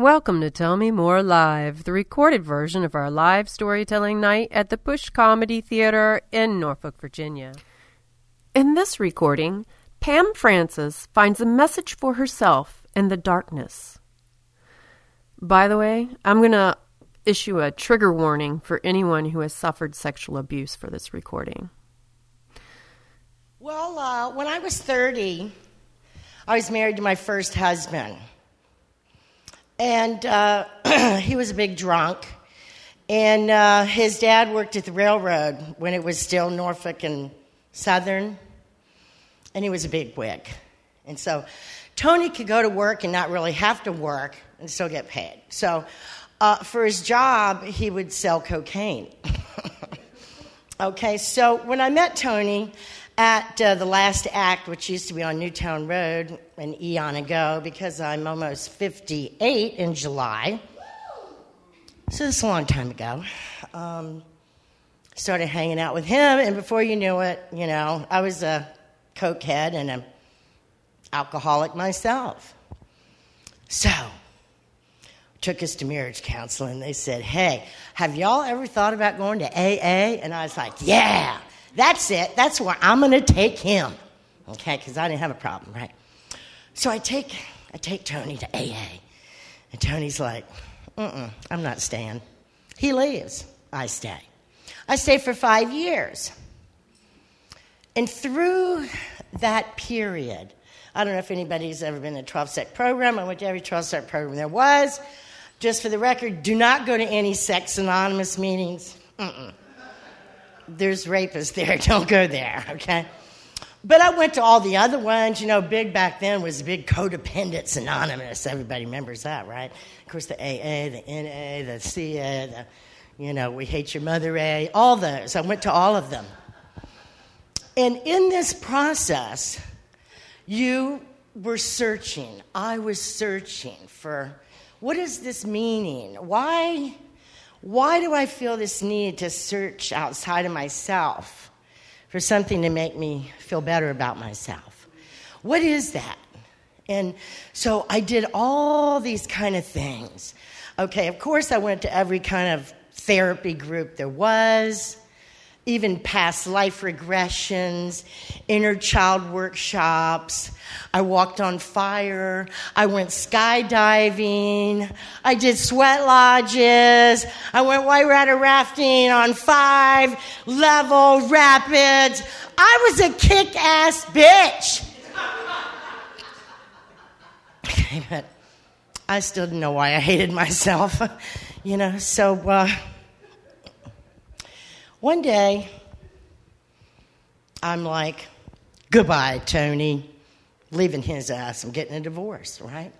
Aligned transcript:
Welcome 0.00 0.40
to 0.40 0.50
Tell 0.50 0.78
Me 0.78 0.90
More 0.90 1.22
Live, 1.22 1.84
the 1.84 1.92
recorded 1.92 2.42
version 2.42 2.84
of 2.84 2.94
our 2.94 3.10
live 3.10 3.50
storytelling 3.50 4.18
night 4.18 4.48
at 4.50 4.70
the 4.70 4.78
Push 4.78 5.10
Comedy 5.10 5.60
Theater 5.60 6.22
in 6.32 6.58
Norfolk, 6.58 6.98
Virginia. 6.98 7.52
In 8.54 8.72
this 8.72 8.98
recording, 8.98 9.66
Pam 10.00 10.32
Francis 10.32 11.06
finds 11.12 11.38
a 11.38 11.44
message 11.44 11.98
for 11.98 12.14
herself 12.14 12.82
in 12.96 13.08
the 13.08 13.18
darkness. 13.18 13.98
By 15.38 15.68
the 15.68 15.76
way, 15.76 16.08
I'm 16.24 16.38
going 16.38 16.52
to 16.52 16.78
issue 17.26 17.60
a 17.60 17.70
trigger 17.70 18.10
warning 18.10 18.60
for 18.60 18.80
anyone 18.82 19.26
who 19.26 19.40
has 19.40 19.52
suffered 19.52 19.94
sexual 19.94 20.38
abuse 20.38 20.74
for 20.74 20.88
this 20.88 21.12
recording. 21.12 21.68
Well, 23.58 23.98
uh, 23.98 24.30
when 24.30 24.46
I 24.46 24.60
was 24.60 24.80
30, 24.80 25.52
I 26.48 26.56
was 26.56 26.70
married 26.70 26.96
to 26.96 27.02
my 27.02 27.16
first 27.16 27.54
husband. 27.54 28.16
And 29.80 30.26
uh, 30.26 30.66
he 31.20 31.36
was 31.36 31.50
a 31.50 31.54
big 31.54 31.74
drunk. 31.74 32.26
And 33.08 33.50
uh, 33.50 33.84
his 33.84 34.18
dad 34.18 34.52
worked 34.52 34.76
at 34.76 34.84
the 34.84 34.92
railroad 34.92 35.56
when 35.78 35.94
it 35.94 36.04
was 36.04 36.18
still 36.18 36.50
Norfolk 36.50 37.02
and 37.02 37.30
Southern. 37.72 38.38
And 39.54 39.64
he 39.64 39.70
was 39.70 39.86
a 39.86 39.88
big 39.88 40.18
wig. 40.18 40.46
And 41.06 41.18
so 41.18 41.46
Tony 41.96 42.28
could 42.28 42.46
go 42.46 42.60
to 42.60 42.68
work 42.68 43.04
and 43.04 43.12
not 43.12 43.30
really 43.30 43.52
have 43.52 43.82
to 43.84 43.90
work 43.90 44.36
and 44.58 44.70
still 44.70 44.90
get 44.90 45.08
paid. 45.08 45.40
So 45.48 45.86
uh, 46.42 46.56
for 46.56 46.84
his 46.84 47.00
job, 47.00 47.64
he 47.64 47.88
would 47.88 48.12
sell 48.12 48.38
cocaine. 48.38 49.08
okay, 50.80 51.16
so 51.16 51.56
when 51.56 51.80
I 51.80 51.88
met 51.88 52.16
Tony, 52.16 52.70
at 53.20 53.60
uh, 53.60 53.74
the 53.74 53.84
last 53.84 54.26
act, 54.32 54.66
which 54.66 54.88
used 54.88 55.08
to 55.08 55.12
be 55.12 55.22
on 55.22 55.38
Newtown 55.38 55.86
Road 55.86 56.38
an 56.56 56.74
eon 56.82 57.16
ago, 57.16 57.60
because 57.62 58.00
I'm 58.00 58.26
almost 58.26 58.70
58 58.70 59.74
in 59.74 59.92
July. 59.92 60.58
So 62.10 62.24
is 62.24 62.42
a 62.42 62.46
long 62.46 62.64
time 62.64 62.90
ago. 62.90 63.22
Um, 63.74 64.22
started 65.16 65.48
hanging 65.48 65.78
out 65.78 65.92
with 65.92 66.06
him, 66.06 66.18
and 66.18 66.56
before 66.56 66.82
you 66.82 66.96
knew 66.96 67.20
it, 67.20 67.38
you 67.52 67.66
know, 67.66 68.06
I 68.08 68.22
was 68.22 68.42
a 68.42 68.66
cokehead 69.16 69.74
and 69.74 69.90
an 69.90 70.04
alcoholic 71.12 71.74
myself. 71.74 72.54
So, 73.68 73.90
took 75.42 75.62
us 75.62 75.74
to 75.76 75.84
marriage 75.84 76.22
counseling. 76.22 76.80
They 76.80 76.94
said, 76.94 77.20
Hey, 77.20 77.68
have 77.92 78.16
y'all 78.16 78.40
ever 78.40 78.66
thought 78.66 78.94
about 78.94 79.18
going 79.18 79.40
to 79.40 79.46
AA? 79.46 80.16
And 80.22 80.32
I 80.32 80.44
was 80.44 80.56
like, 80.56 80.72
Yeah. 80.80 81.38
That's 81.74 82.10
it. 82.10 82.34
That's 82.36 82.60
where 82.60 82.76
I'm 82.80 83.00
going 83.00 83.12
to 83.12 83.20
take 83.20 83.58
him. 83.58 83.92
Okay, 84.48 84.76
because 84.76 84.98
I 84.98 85.08
didn't 85.08 85.20
have 85.20 85.30
a 85.30 85.34
problem, 85.34 85.72
right? 85.74 85.92
So 86.74 86.90
I 86.90 86.98
take, 86.98 87.36
I 87.72 87.78
take 87.78 88.04
Tony 88.04 88.36
to 88.36 88.46
AA. 88.52 88.98
And 89.72 89.80
Tony's 89.80 90.18
like, 90.18 90.44
mm 90.98 91.30
I'm 91.50 91.62
not 91.62 91.80
staying. 91.80 92.20
He 92.76 92.92
leaves. 92.92 93.44
I 93.72 93.86
stay. 93.86 94.18
I 94.88 94.96
stay 94.96 95.18
for 95.18 95.34
five 95.34 95.70
years. 95.70 96.32
And 97.94 98.08
through 98.08 98.88
that 99.40 99.76
period, 99.76 100.52
I 100.94 101.04
don't 101.04 101.12
know 101.12 101.18
if 101.18 101.30
anybody's 101.30 101.82
ever 101.82 102.00
been 102.00 102.14
in 102.14 102.24
a 102.24 102.26
12 102.26 102.50
step 102.50 102.74
program. 102.74 103.18
I 103.18 103.24
went 103.24 103.38
to 103.40 103.46
every 103.46 103.60
12 103.60 103.84
step 103.84 104.08
program 104.08 104.36
there 104.36 104.48
was. 104.48 104.98
Just 105.60 105.82
for 105.82 105.88
the 105.88 105.98
record, 105.98 106.42
do 106.42 106.54
not 106.54 106.86
go 106.86 106.96
to 106.96 107.04
any 107.04 107.34
Sex 107.34 107.78
Anonymous 107.78 108.38
meetings. 108.38 108.96
Mm-mm 109.18 109.52
there's 110.76 111.06
rapists 111.06 111.54
there. 111.54 111.78
Don't 111.82 112.08
go 112.08 112.26
there, 112.26 112.64
okay? 112.70 113.06
But 113.82 114.00
I 114.00 114.10
went 114.10 114.34
to 114.34 114.42
all 114.42 114.60
the 114.60 114.76
other 114.76 114.98
ones. 114.98 115.40
You 115.40 115.46
know, 115.46 115.62
big 115.62 115.92
back 115.94 116.20
then 116.20 116.42
was 116.42 116.62
Big 116.62 116.86
Codependents 116.86 117.76
Anonymous. 117.76 118.46
Everybody 118.46 118.84
remembers 118.84 119.22
that, 119.22 119.48
right? 119.48 119.70
Of 120.04 120.12
course, 120.12 120.26
the 120.26 120.34
AA, 120.34 120.90
the 120.90 121.02
NA, 121.06 121.72
the 121.72 121.80
CA, 121.80 122.46
the, 122.46 122.66
you 123.22 123.32
know, 123.32 123.50
We 123.50 123.64
Hate 123.64 123.94
Your 123.94 124.02
Mother 124.02 124.36
A, 124.36 124.70
all 124.74 124.96
those. 124.96 125.34
I 125.34 125.40
went 125.40 125.62
to 125.62 125.72
all 125.72 125.96
of 125.96 126.10
them. 126.10 126.26
And 127.76 128.00
in 128.04 128.28
this 128.28 128.52
process, 128.52 129.60
you 130.46 131.00
were 131.34 131.58
searching. 131.58 132.42
I 132.54 132.78
was 132.78 133.00
searching 133.00 133.76
for 133.86 134.34
what 134.80 134.96
is 134.96 135.20
this 135.20 135.46
meaning? 135.46 136.16
Why? 136.16 136.94
Why 137.60 138.00
do 138.00 138.14
I 138.14 138.26
feel 138.26 138.56
this 138.56 138.82
need 138.82 139.18
to 139.18 139.30
search 139.30 139.92
outside 139.92 140.46
of 140.46 140.52
myself 140.52 141.50
for 142.08 142.18
something 142.20 142.62
to 142.62 142.70
make 142.70 142.96
me 142.96 143.30
feel 143.38 143.60
better 143.60 143.90
about 143.90 144.18
myself? 144.18 144.88
What 145.42 145.62
is 145.62 145.92
that? 145.92 146.16
And 146.88 147.14
so 147.52 147.86
I 147.88 148.00
did 148.00 148.26
all 148.34 149.00
these 149.00 149.26
kind 149.26 149.56
of 149.56 149.64
things. 149.64 150.34
Okay, 150.78 151.06
of 151.08 151.18
course, 151.18 151.52
I 151.52 151.58
went 151.58 151.82
to 151.82 151.94
every 151.94 152.18
kind 152.18 152.60
of 152.60 152.72
therapy 152.92 153.54
group 153.54 153.96
there 153.96 154.08
was 154.08 154.96
even 155.70 155.98
past 155.98 156.46
life 156.46 156.82
regressions, 156.82 158.04
inner 158.48 158.74
child 158.74 159.30
workshops. 159.30 160.50
I 160.92 161.02
walked 161.02 161.40
on 161.40 161.58
fire. 161.58 162.48
I 162.74 162.86
went 162.86 163.10
skydiving. 163.10 164.92
I 165.24 165.34
did 165.34 165.56
sweat 165.56 166.04
lodges. 166.04 167.24
I 167.52 167.62
went 167.62 167.84
white 167.84 168.06
water 168.06 168.36
rafting 168.36 169.10
on 169.10 169.34
five 169.34 170.18
level 170.46 171.28
rapids. 171.28 172.22
I 172.58 172.90
was 172.90 173.00
a 173.00 173.12
kick 173.14 173.54
ass 173.56 174.04
bitch. 174.06 174.86
Okay, 177.66 178.02
but 178.10 178.24
I 179.08 179.20
still 179.20 179.46
didn't 179.46 179.60
know 179.60 179.72
why 179.72 179.94
I 179.94 180.00
hated 180.00 180.32
myself, 180.32 181.00
you 181.62 181.76
know, 181.76 181.98
so. 181.98 182.34
Uh, 182.34 182.68
one 185.00 185.22
day, 185.22 185.68
I'm 187.62 187.84
like, 187.84 188.26
goodbye, 188.90 189.40
Tony. 189.44 190.08
Leaving 190.70 191.02
his 191.02 191.30
ass. 191.30 191.64
I'm 191.64 191.72
getting 191.72 191.94
a 191.94 192.00
divorce, 192.00 192.60
right? 192.60 192.92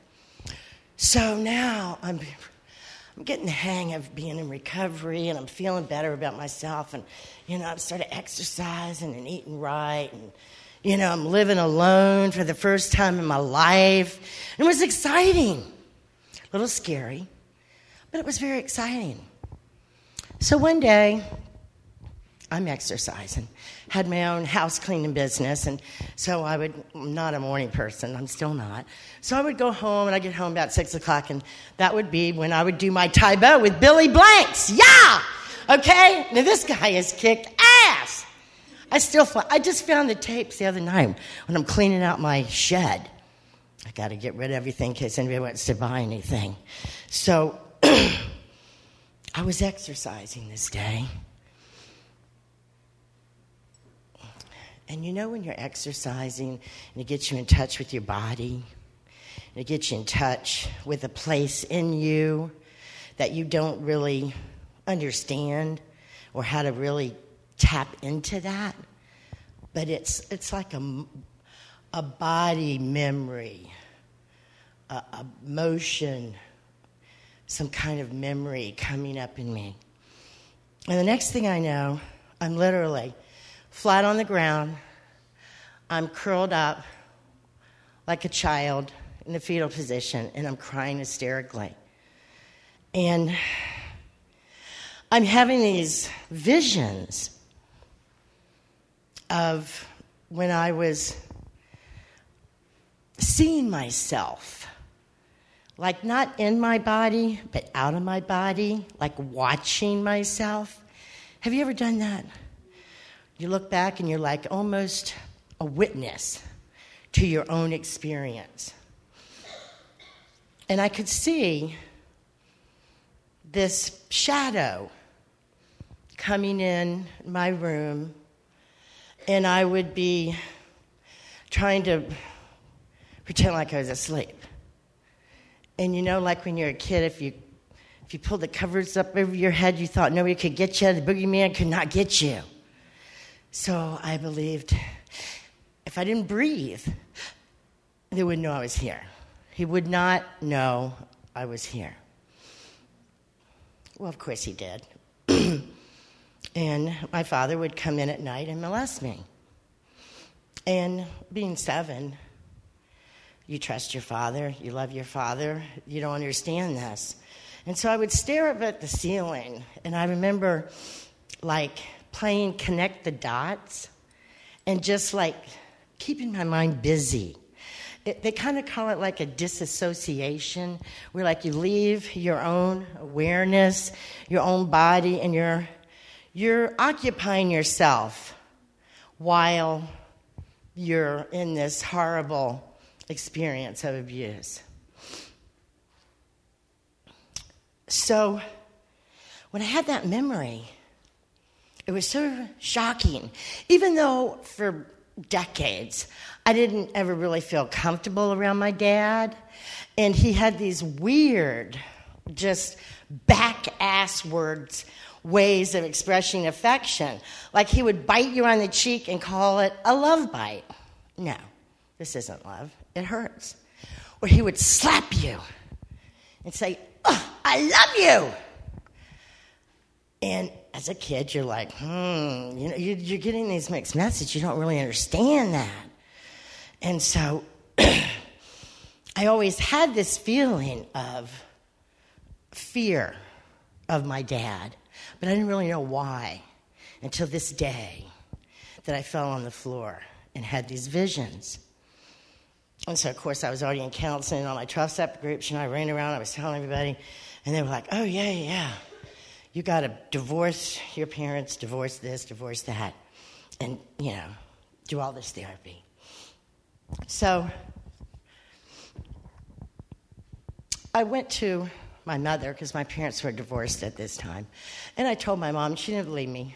So 0.96 1.36
now 1.36 1.98
I'm, 2.02 2.18
I'm 3.16 3.22
getting 3.22 3.44
the 3.44 3.52
hang 3.52 3.94
of 3.94 4.14
being 4.14 4.38
in 4.38 4.48
recovery 4.48 5.28
and 5.28 5.38
I'm 5.38 5.46
feeling 5.46 5.84
better 5.84 6.12
about 6.12 6.36
myself. 6.36 6.94
And, 6.94 7.04
you 7.46 7.58
know, 7.58 7.66
I've 7.66 7.80
started 7.80 8.12
exercising 8.12 9.14
and 9.14 9.28
eating 9.28 9.60
right. 9.60 10.10
And, 10.12 10.32
you 10.82 10.96
know, 10.96 11.12
I'm 11.12 11.26
living 11.26 11.58
alone 11.58 12.32
for 12.32 12.42
the 12.42 12.54
first 12.54 12.92
time 12.92 13.18
in 13.18 13.24
my 13.24 13.36
life. 13.36 14.20
It 14.58 14.64
was 14.64 14.82
exciting. 14.82 15.60
A 15.60 16.48
little 16.52 16.66
scary, 16.66 17.28
but 18.10 18.18
it 18.18 18.26
was 18.26 18.38
very 18.38 18.58
exciting. 18.58 19.24
So 20.40 20.58
one 20.58 20.80
day, 20.80 21.22
I'm 22.50 22.66
exercising. 22.66 23.46
Had 23.88 24.08
my 24.08 24.26
own 24.26 24.44
house 24.44 24.78
cleaning 24.78 25.12
business, 25.12 25.66
and 25.66 25.80
so 26.16 26.42
I 26.42 26.56
would, 26.56 26.74
I'm 26.94 27.14
not 27.14 27.34
a 27.34 27.40
morning 27.40 27.70
person, 27.70 28.16
I'm 28.16 28.26
still 28.26 28.54
not. 28.54 28.86
So 29.20 29.36
I 29.36 29.42
would 29.42 29.56
go 29.56 29.70
home, 29.70 30.08
and 30.08 30.14
I'd 30.14 30.22
get 30.22 30.34
home 30.34 30.52
about 30.52 30.72
6 30.72 30.94
o'clock, 30.94 31.30
and 31.30 31.44
that 31.76 31.94
would 31.94 32.10
be 32.10 32.32
when 32.32 32.52
I 32.52 32.64
would 32.64 32.78
do 32.78 32.90
my 32.90 33.08
Tae 33.08 33.36
Bo 33.36 33.60
with 33.60 33.78
Billy 33.80 34.08
Blanks. 34.08 34.70
Yeah! 34.70 35.22
Okay? 35.68 36.26
Now 36.32 36.42
this 36.42 36.64
guy 36.64 36.92
has 36.92 37.12
kicked 37.12 37.48
ass. 37.86 38.26
I 38.90 38.98
still, 38.98 39.28
I 39.48 39.60
just 39.60 39.86
found 39.86 40.10
the 40.10 40.16
tapes 40.16 40.58
the 40.58 40.66
other 40.66 40.80
night 40.80 41.16
when 41.46 41.56
I'm 41.56 41.64
cleaning 41.64 42.02
out 42.02 42.20
my 42.20 42.44
shed. 42.44 43.08
I 43.86 43.90
got 43.92 44.08
to 44.08 44.16
get 44.16 44.34
rid 44.34 44.50
of 44.50 44.56
everything 44.56 44.90
in 44.90 44.94
case 44.94 45.18
anybody 45.18 45.38
wants 45.38 45.66
to 45.66 45.74
buy 45.74 46.00
anything. 46.00 46.56
So 47.08 47.58
I 47.82 49.42
was 49.44 49.62
exercising 49.62 50.48
this 50.48 50.68
day. 50.68 51.04
And 54.90 55.04
you 55.04 55.12
know, 55.12 55.28
when 55.28 55.44
you're 55.44 55.54
exercising 55.56 56.58
and 56.94 57.00
it 57.00 57.06
gets 57.06 57.30
you 57.30 57.38
in 57.38 57.46
touch 57.46 57.78
with 57.78 57.92
your 57.94 58.02
body, 58.02 58.64
and 59.54 59.60
it 59.60 59.68
gets 59.68 59.92
you 59.92 59.98
in 59.98 60.04
touch 60.04 60.68
with 60.84 61.04
a 61.04 61.08
place 61.08 61.62
in 61.62 61.92
you 61.92 62.50
that 63.16 63.30
you 63.30 63.44
don't 63.44 63.82
really 63.84 64.34
understand 64.88 65.80
or 66.34 66.42
how 66.42 66.62
to 66.62 66.72
really 66.72 67.16
tap 67.56 67.86
into 68.02 68.40
that. 68.40 68.74
But 69.74 69.88
it's, 69.88 70.28
it's 70.32 70.52
like 70.52 70.74
a, 70.74 71.04
a 71.94 72.02
body 72.02 72.80
memory, 72.80 73.72
a, 74.88 74.94
a 74.94 75.26
motion, 75.44 76.34
some 77.46 77.68
kind 77.68 78.00
of 78.00 78.12
memory 78.12 78.74
coming 78.76 79.20
up 79.20 79.38
in 79.38 79.54
me. 79.54 79.76
And 80.88 80.98
the 80.98 81.04
next 81.04 81.30
thing 81.30 81.46
I 81.46 81.60
know, 81.60 82.00
I'm 82.40 82.56
literally 82.56 83.14
flat 83.70 84.04
on 84.04 84.16
the 84.16 84.24
ground. 84.24 84.76
I'm 85.88 86.08
curled 86.08 86.52
up 86.52 86.84
like 88.06 88.24
a 88.24 88.28
child 88.28 88.92
in 89.26 89.32
the 89.32 89.40
fetal 89.40 89.68
position, 89.68 90.30
and 90.34 90.46
I'm 90.46 90.56
crying 90.56 90.98
hysterically. 90.98 91.74
And 92.92 93.34
I'm 95.10 95.24
having 95.24 95.60
these 95.60 96.10
visions 96.30 97.36
of 99.28 99.86
when 100.28 100.50
I 100.50 100.72
was 100.72 101.16
seeing 103.18 103.70
myself 103.70 104.60
like 105.80 106.04
not 106.04 106.38
in 106.38 106.60
my 106.60 106.76
body, 106.76 107.40
but 107.52 107.70
out 107.74 107.94
of 107.94 108.02
my 108.02 108.20
body, 108.20 108.84
like 109.00 109.18
watching 109.18 110.04
myself. 110.04 110.78
Have 111.40 111.54
you 111.54 111.62
ever 111.62 111.72
done 111.72 112.00
that? 112.00 112.26
You 113.40 113.48
look 113.48 113.70
back 113.70 114.00
and 114.00 114.08
you're 114.08 114.18
like 114.18 114.46
almost 114.50 115.14
a 115.62 115.64
witness 115.64 116.42
to 117.12 117.26
your 117.26 117.50
own 117.50 117.72
experience. 117.72 118.74
And 120.68 120.78
I 120.78 120.90
could 120.90 121.08
see 121.08 121.74
this 123.50 123.98
shadow 124.10 124.90
coming 126.18 126.60
in 126.60 127.06
my 127.24 127.48
room, 127.48 128.12
and 129.26 129.46
I 129.46 129.64
would 129.64 129.94
be 129.94 130.36
trying 131.48 131.84
to 131.84 132.04
pretend 133.24 133.54
like 133.54 133.72
I 133.72 133.78
was 133.78 133.88
asleep. 133.88 134.36
And 135.78 135.96
you 135.96 136.02
know, 136.02 136.20
like 136.20 136.44
when 136.44 136.58
you're 136.58 136.68
a 136.68 136.74
kid, 136.74 137.04
if 137.04 137.22
you 137.22 137.32
if 138.04 138.12
you 138.12 138.18
pulled 138.18 138.42
the 138.42 138.48
covers 138.48 138.98
up 138.98 139.16
over 139.16 139.34
your 139.34 139.50
head, 139.50 139.78
you 139.78 139.86
thought 139.86 140.12
nobody 140.12 140.34
could 140.34 140.56
get 140.56 140.82
you. 140.82 140.92
The 140.92 141.00
boogeyman 141.00 141.54
could 141.54 141.68
not 141.68 141.88
get 141.88 142.20
you. 142.20 142.42
So 143.52 143.98
I 144.00 144.16
believed 144.16 144.76
if 145.84 145.98
I 145.98 146.04
didn't 146.04 146.28
breathe, 146.28 146.86
they 148.10 148.22
wouldn't 148.22 148.42
know 148.42 148.52
I 148.52 148.60
was 148.60 148.76
here. 148.76 149.00
He 149.50 149.64
would 149.64 149.88
not 149.88 150.24
know 150.40 150.94
I 151.34 151.46
was 151.46 151.64
here. 151.64 151.96
Well, 153.98 154.08
of 154.08 154.18
course 154.18 154.44
he 154.44 154.52
did. 154.52 154.82
and 156.54 156.96
my 157.12 157.24
father 157.24 157.58
would 157.58 157.74
come 157.74 157.98
in 157.98 158.08
at 158.08 158.20
night 158.20 158.48
and 158.48 158.60
molest 158.60 159.02
me. 159.02 159.24
And 160.64 161.04
being 161.32 161.56
seven, 161.56 162.16
you 163.48 163.58
trust 163.58 163.94
your 163.94 164.02
father, 164.02 164.54
you 164.60 164.70
love 164.70 164.92
your 164.92 165.04
father, 165.04 165.60
you 165.88 166.00
don't 166.00 166.14
understand 166.14 166.76
this. 166.76 167.16
And 167.66 167.76
so 167.76 167.90
I 167.90 167.96
would 167.96 168.12
stare 168.12 168.48
up 168.48 168.62
at 168.62 168.80
the 168.80 168.86
ceiling, 168.86 169.64
and 169.84 169.96
I 169.96 170.04
remember 170.04 170.70
like 171.42 171.80
playing 172.12 172.54
connect 172.54 173.04
the 173.04 173.10
dots 173.10 173.88
and 174.66 174.82
just 174.82 175.14
like 175.14 175.36
keeping 175.98 176.32
my 176.32 176.44
mind 176.44 176.82
busy. 176.82 177.36
It, 178.04 178.22
they 178.22 178.32
kind 178.32 178.58
of 178.58 178.66
call 178.66 178.88
it 178.88 178.98
like 178.98 179.20
a 179.20 179.26
disassociation, 179.26 180.78
where 181.12 181.24
like 181.24 181.44
you 181.44 181.52
leave 181.52 182.16
your 182.16 182.40
own 182.40 182.86
awareness, 182.98 183.92
your 184.28 184.42
own 184.42 184.70
body, 184.70 185.20
and 185.20 185.34
you're, 185.34 185.68
you're 186.32 186.74
occupying 186.78 187.50
yourself 187.50 188.34
while 189.18 189.88
you're 190.74 191.26
in 191.30 191.54
this 191.54 191.82
horrible 191.82 192.66
experience 193.10 193.84
of 193.84 193.94
abuse. 193.94 194.62
So, 197.86 198.40
when 199.50 199.62
I 199.62 199.66
had 199.66 199.86
that 199.88 200.06
memory, 200.06 200.70
it 201.90 201.92
was 201.92 202.06
so 202.06 202.46
shocking. 202.60 203.32
Even 203.68 203.96
though 203.96 204.38
for 204.44 204.86
decades 205.28 206.06
I 206.46 206.52
didn't 206.52 206.92
ever 206.94 207.12
really 207.12 207.40
feel 207.40 207.66
comfortable 207.66 208.32
around 208.32 208.58
my 208.58 208.70
dad, 208.70 209.34
and 209.98 210.14
he 210.14 210.32
had 210.32 210.56
these 210.56 210.84
weird, 210.84 211.76
just 212.32 212.76
back 213.10 213.66
ass 213.80 214.24
words, 214.24 214.84
ways 215.24 215.74
of 215.74 215.82
expressing 215.82 216.46
affection. 216.46 217.18
Like 217.52 217.68
he 217.68 217.82
would 217.82 218.06
bite 218.06 218.30
you 218.30 218.44
on 218.44 218.60
the 218.60 218.68
cheek 218.68 219.08
and 219.08 219.20
call 219.20 219.58
it 219.58 219.72
a 219.84 219.92
love 219.92 220.30
bite. 220.30 220.62
No, 221.18 221.34
this 221.98 222.14
isn't 222.14 222.46
love 222.46 222.70
it 222.94 223.02
hurts. 223.02 223.56
Or 224.22 224.28
he 224.28 224.42
would 224.42 224.60
slap 224.60 225.12
you 225.20 225.40
and 226.44 226.54
say, 226.54 226.78
oh, 227.04 227.36
I 227.44 227.62
love 227.62 228.30
you. 228.30 228.49
And 230.22 230.50
as 230.74 230.88
a 230.88 230.94
kid, 230.94 231.34
you're 231.34 231.44
like, 231.44 231.72
hmm, 231.72 232.58
you 232.58 232.68
know, 232.68 232.76
you're 232.76 233.18
getting 233.18 233.48
these 233.48 233.70
mixed 233.70 233.96
messages. 233.96 234.34
You 234.34 234.42
don't 234.42 234.58
really 234.58 234.78
understand 234.78 235.54
that. 235.54 235.86
And 236.82 237.00
so 237.00 237.44
I 237.78 239.26
always 239.26 239.58
had 239.58 239.94
this 239.94 240.18
feeling 240.18 240.86
of 240.94 241.30
fear 242.52 243.14
of 243.88 244.04
my 244.04 244.22
dad, 244.22 244.76
but 245.18 245.28
I 245.28 245.32
didn't 245.32 245.48
really 245.48 245.68
know 245.68 245.80
why 245.80 246.42
until 247.02 247.26
this 247.26 247.50
day 247.52 248.06
that 248.84 248.94
I 248.94 249.02
fell 249.02 249.30
on 249.30 249.44
the 249.44 249.50
floor 249.50 250.00
and 250.34 250.44
had 250.44 250.68
these 250.68 250.86
visions. 250.86 251.58
And 252.86 252.98
so, 252.98 253.10
of 253.10 253.16
course, 253.16 253.44
I 253.44 253.50
was 253.50 253.62
already 253.62 253.80
in 253.80 253.90
counseling 253.90 254.46
on 254.46 254.54
my 254.56 254.64
trust 254.64 255.00
up 255.00 255.20
groups. 255.20 255.50
Know, 255.50 255.60
I 255.60 255.66
ran 255.66 255.90
around, 255.90 256.14
I 256.14 256.18
was 256.18 256.32
telling 256.32 256.62
everybody, 256.62 256.96
and 257.44 257.54
they 257.54 257.62
were 257.62 257.68
like, 257.68 257.86
oh, 257.92 258.04
yeah, 258.04 258.30
yeah. 258.30 258.72
You 259.52 259.62
got 259.62 259.80
to 259.80 259.96
divorce 260.10 260.78
your 260.94 261.06
parents, 261.06 261.56
divorce 261.56 261.98
this, 261.98 262.24
divorce 262.24 262.62
that, 262.62 262.94
and, 263.60 263.78
you 263.98 264.12
know, 264.12 264.28
do 264.86 265.00
all 265.00 265.12
this 265.12 265.32
therapy. 265.32 265.84
So, 267.08 267.48
I 270.94 271.02
went 271.04 271.30
to 271.30 271.68
my 272.04 272.18
mother 272.18 272.52
because 272.52 272.74
my 272.74 272.84
parents 272.84 273.22
were 273.22 273.32
divorced 273.32 273.82
at 273.82 273.96
this 273.96 274.16
time, 274.16 274.46
and 274.96 275.08
I 275.08 275.14
told 275.14 275.40
my 275.40 275.52
mom, 275.52 275.74
she 275.74 275.92
didn't 275.92 276.06
believe 276.06 276.28
me. 276.28 276.54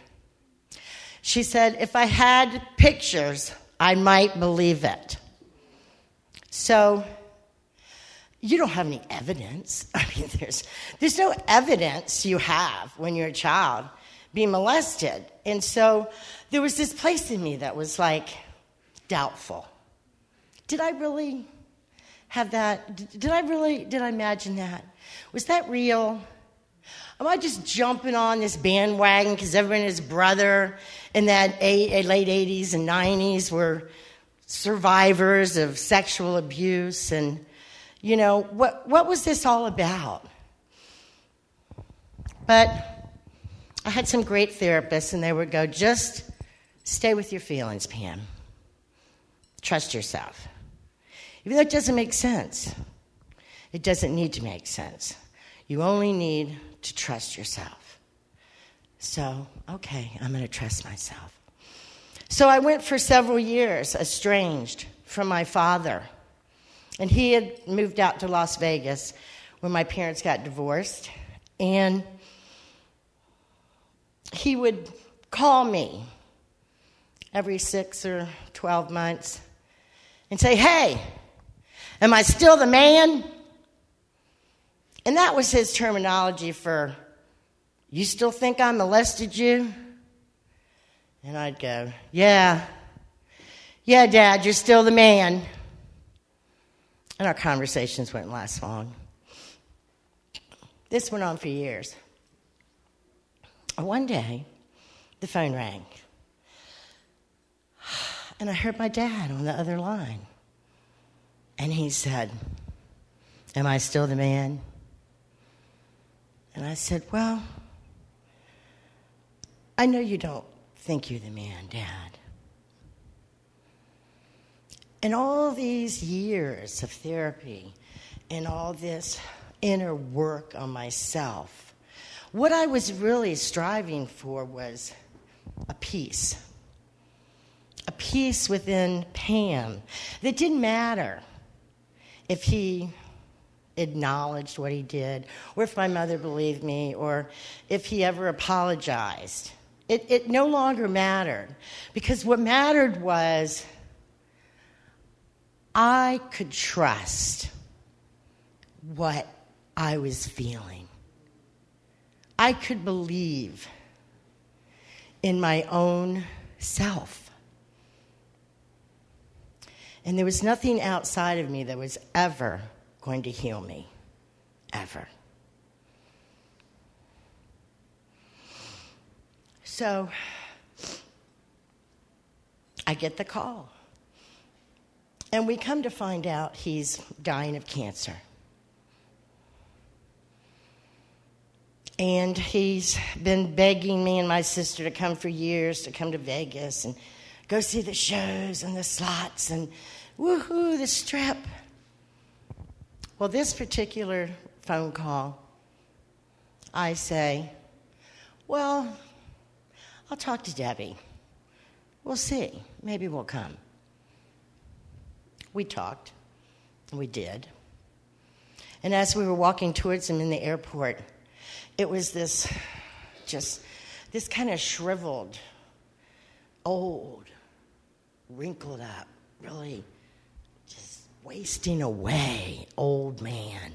She 1.22 1.42
said, 1.42 1.76
if 1.80 1.96
I 1.96 2.04
had 2.04 2.62
pictures, 2.76 3.52
I 3.80 3.94
might 3.94 4.38
believe 4.38 4.84
it. 4.84 5.16
So 6.50 7.04
you 8.44 8.58
don't 8.58 8.68
have 8.68 8.86
any 8.86 9.00
evidence. 9.08 9.86
I 9.94 10.04
mean, 10.14 10.28
there's, 10.38 10.64
there's 11.00 11.18
no 11.18 11.34
evidence 11.48 12.26
you 12.26 12.36
have 12.36 12.92
when 12.98 13.16
you're 13.16 13.28
a 13.28 13.32
child 13.32 13.86
being 14.34 14.50
molested. 14.50 15.24
And 15.46 15.64
so 15.64 16.10
there 16.50 16.60
was 16.60 16.76
this 16.76 16.92
place 16.92 17.30
in 17.30 17.42
me 17.42 17.56
that 17.56 17.74
was 17.74 17.98
like 17.98 18.28
doubtful. 19.08 19.66
Did 20.66 20.80
I 20.80 20.90
really 20.90 21.46
have 22.28 22.50
that? 22.50 23.18
Did 23.18 23.30
I 23.30 23.40
really, 23.40 23.86
did 23.86 24.02
I 24.02 24.08
imagine 24.08 24.56
that? 24.56 24.84
Was 25.32 25.46
that 25.46 25.70
real? 25.70 26.20
Am 27.20 27.26
I 27.26 27.38
just 27.38 27.64
jumping 27.64 28.14
on 28.14 28.40
this 28.40 28.58
bandwagon 28.58 29.34
because 29.34 29.54
everyone 29.54 29.78
and 29.78 29.86
his 29.86 30.02
brother 30.02 30.76
in 31.14 31.26
that 31.26 31.54
eight, 31.60 32.04
late 32.04 32.28
80s 32.28 32.74
and 32.74 32.86
90s 32.86 33.50
were 33.50 33.88
survivors 34.46 35.56
of 35.56 35.78
sexual 35.78 36.36
abuse 36.36 37.10
and 37.10 37.46
you 38.04 38.18
know 38.18 38.42
what 38.42 38.86
what 38.86 39.06
was 39.06 39.24
this 39.24 39.46
all 39.46 39.64
about? 39.64 40.26
But 42.46 42.68
i 43.86 43.90
had 43.90 44.06
some 44.06 44.22
great 44.22 44.52
therapists 44.52 45.14
and 45.14 45.22
they 45.22 45.32
would 45.32 45.50
go 45.50 45.66
just 45.66 46.30
stay 46.84 47.14
with 47.14 47.32
your 47.32 47.40
feelings 47.40 47.86
pam. 47.86 48.20
Trust 49.62 49.94
yourself. 49.94 50.48
Even 51.46 51.56
though 51.56 51.62
it 51.62 51.70
doesn't 51.70 51.94
make 51.94 52.12
sense 52.12 52.74
it 53.72 53.82
doesn't 53.82 54.14
need 54.14 54.34
to 54.34 54.44
make 54.44 54.66
sense. 54.66 55.16
You 55.66 55.82
only 55.82 56.12
need 56.12 56.58
to 56.82 56.94
trust 56.94 57.38
yourself. 57.38 57.98
So 58.98 59.46
okay 59.70 60.10
i'm 60.20 60.30
going 60.30 60.44
to 60.44 60.58
trust 60.58 60.84
myself. 60.84 61.40
So 62.28 62.50
I 62.50 62.58
went 62.58 62.82
for 62.82 62.98
several 62.98 63.38
years 63.38 63.94
estranged 63.94 64.84
from 65.06 65.26
my 65.26 65.44
father. 65.44 66.02
And 66.98 67.10
he 67.10 67.32
had 67.32 67.66
moved 67.66 67.98
out 67.98 68.20
to 68.20 68.28
Las 68.28 68.56
Vegas 68.56 69.12
when 69.60 69.72
my 69.72 69.84
parents 69.84 70.22
got 70.22 70.44
divorced. 70.44 71.10
And 71.58 72.04
he 74.32 74.56
would 74.56 74.88
call 75.30 75.64
me 75.64 76.04
every 77.32 77.58
six 77.58 78.06
or 78.06 78.28
12 78.52 78.90
months 78.90 79.40
and 80.30 80.38
say, 80.38 80.54
Hey, 80.54 81.00
am 82.00 82.14
I 82.14 82.22
still 82.22 82.56
the 82.56 82.66
man? 82.66 83.24
And 85.04 85.16
that 85.16 85.34
was 85.34 85.50
his 85.50 85.72
terminology 85.72 86.52
for, 86.52 86.94
You 87.90 88.04
still 88.04 88.30
think 88.30 88.60
I 88.60 88.70
molested 88.72 89.36
you? 89.36 89.72
And 91.24 91.36
I'd 91.36 91.58
go, 91.58 91.92
Yeah, 92.12 92.64
yeah, 93.84 94.06
Dad, 94.06 94.44
you're 94.44 94.54
still 94.54 94.82
the 94.82 94.90
man. 94.90 95.42
And 97.18 97.28
our 97.28 97.34
conversations 97.34 98.12
wouldn't 98.12 98.32
last 98.32 98.62
long. 98.62 98.94
This 100.90 101.10
went 101.12 101.24
on 101.24 101.36
for 101.36 101.48
years. 101.48 101.94
One 103.76 104.06
day, 104.06 104.44
the 105.20 105.26
phone 105.26 105.52
rang. 105.52 105.84
And 108.40 108.50
I 108.50 108.52
heard 108.52 108.78
my 108.80 108.88
dad 108.88 109.30
on 109.30 109.44
the 109.44 109.52
other 109.52 109.78
line. 109.78 110.26
And 111.56 111.72
he 111.72 111.88
said, 111.88 112.32
Am 113.54 113.64
I 113.64 113.78
still 113.78 114.08
the 114.08 114.16
man? 114.16 114.60
And 116.54 116.66
I 116.66 116.74
said, 116.74 117.04
Well, 117.12 117.42
I 119.78 119.86
know 119.86 120.00
you 120.00 120.18
don't 120.18 120.44
think 120.76 121.10
you're 121.10 121.20
the 121.20 121.30
man, 121.30 121.66
Dad. 121.70 122.18
And 125.04 125.14
all 125.14 125.52
these 125.52 126.02
years 126.02 126.82
of 126.82 126.90
therapy 126.90 127.74
and 128.30 128.46
all 128.46 128.72
this 128.72 129.20
inner 129.60 129.94
work 129.94 130.54
on 130.56 130.70
myself, 130.70 131.74
what 132.32 132.52
I 132.52 132.64
was 132.64 132.90
really 132.90 133.34
striving 133.34 134.06
for 134.06 134.46
was 134.46 134.94
a 135.68 135.74
peace. 135.74 136.42
A 137.86 137.92
peace 137.92 138.48
within 138.48 139.04
Pam 139.12 139.82
that 140.22 140.38
didn't 140.38 140.62
matter 140.62 141.20
if 142.30 142.42
he 142.42 142.88
acknowledged 143.76 144.58
what 144.58 144.72
he 144.72 144.80
did, 144.80 145.26
or 145.54 145.64
if 145.64 145.76
my 145.76 145.86
mother 145.86 146.16
believed 146.16 146.64
me, 146.64 146.94
or 146.94 147.28
if 147.68 147.84
he 147.84 148.02
ever 148.02 148.28
apologized. 148.28 149.52
It, 149.86 150.06
it 150.08 150.30
no 150.30 150.46
longer 150.46 150.88
mattered 150.88 151.54
because 151.92 152.24
what 152.24 152.38
mattered 152.38 153.02
was 153.02 153.66
I 155.74 156.20
could 156.30 156.50
trust 156.50 157.50
what 158.94 159.26
I 159.76 159.98
was 159.98 160.26
feeling. 160.26 160.88
I 162.38 162.52
could 162.52 162.84
believe 162.84 163.66
in 165.22 165.40
my 165.40 165.62
own 165.62 166.24
self. 166.58 167.30
And 170.04 170.18
there 170.18 170.24
was 170.24 170.42
nothing 170.42 170.82
outside 170.82 171.38
of 171.38 171.48
me 171.48 171.64
that 171.64 171.78
was 171.78 171.98
ever 172.14 172.60
going 173.00 173.22
to 173.22 173.30
heal 173.30 173.60
me. 173.60 173.88
Ever. 174.72 175.08
So 179.62 180.08
I 182.86 182.94
get 182.94 183.16
the 183.16 183.24
call. 183.24 183.73
And 185.34 185.48
we 185.48 185.56
come 185.56 185.82
to 185.82 185.90
find 185.90 186.28
out 186.28 186.54
he's 186.54 186.98
dying 187.20 187.56
of 187.56 187.66
cancer. 187.66 188.14
And 191.98 192.38
he's 192.38 192.96
been 193.20 193.52
begging 193.56 194.04
me 194.04 194.20
and 194.20 194.28
my 194.28 194.42
sister 194.42 194.84
to 194.84 194.92
come 194.92 195.16
for 195.16 195.28
years 195.28 195.82
to 195.82 195.90
come 195.90 196.12
to 196.12 196.18
Vegas 196.18 196.84
and 196.84 196.94
go 197.48 197.58
see 197.58 197.80
the 197.80 197.92
shows 197.92 198.62
and 198.62 198.76
the 198.76 198.84
slots 198.84 199.50
and 199.50 199.68
woohoo, 200.20 200.78
the 200.78 200.86
strip. 200.86 201.38
Well, 203.18 203.28
this 203.28 203.54
particular 203.54 204.30
phone 204.62 204.92
call, 204.92 205.42
I 206.72 206.94
say, 206.94 207.50
Well, 208.46 208.96
I'll 210.12 210.16
talk 210.16 210.44
to 210.44 210.54
Debbie. 210.54 210.96
We'll 212.04 212.14
see. 212.14 212.62
Maybe 212.84 213.08
we'll 213.08 213.24
come. 213.24 213.56
We 215.54 215.64
talked, 215.64 216.12
and 216.90 216.98
we 216.98 217.06
did. 217.06 217.46
And 218.82 218.92
as 218.92 219.16
we 219.16 219.26
were 219.26 219.34
walking 219.34 219.72
towards 219.72 220.10
him 220.10 220.20
in 220.20 220.28
the 220.28 220.42
airport, 220.42 220.98
it 221.78 221.88
was 221.88 222.10
this 222.10 222.52
just 223.24 223.62
this 224.12 224.28
kind 224.28 224.50
of 224.50 224.60
shriveled, 224.60 225.38
old, 226.64 227.24
wrinkled 228.28 228.80
up, 228.80 229.08
really 229.42 229.82
just 230.68 231.00
wasting 231.22 231.82
away 231.82 232.66
old 232.76 233.22
man. 233.22 233.72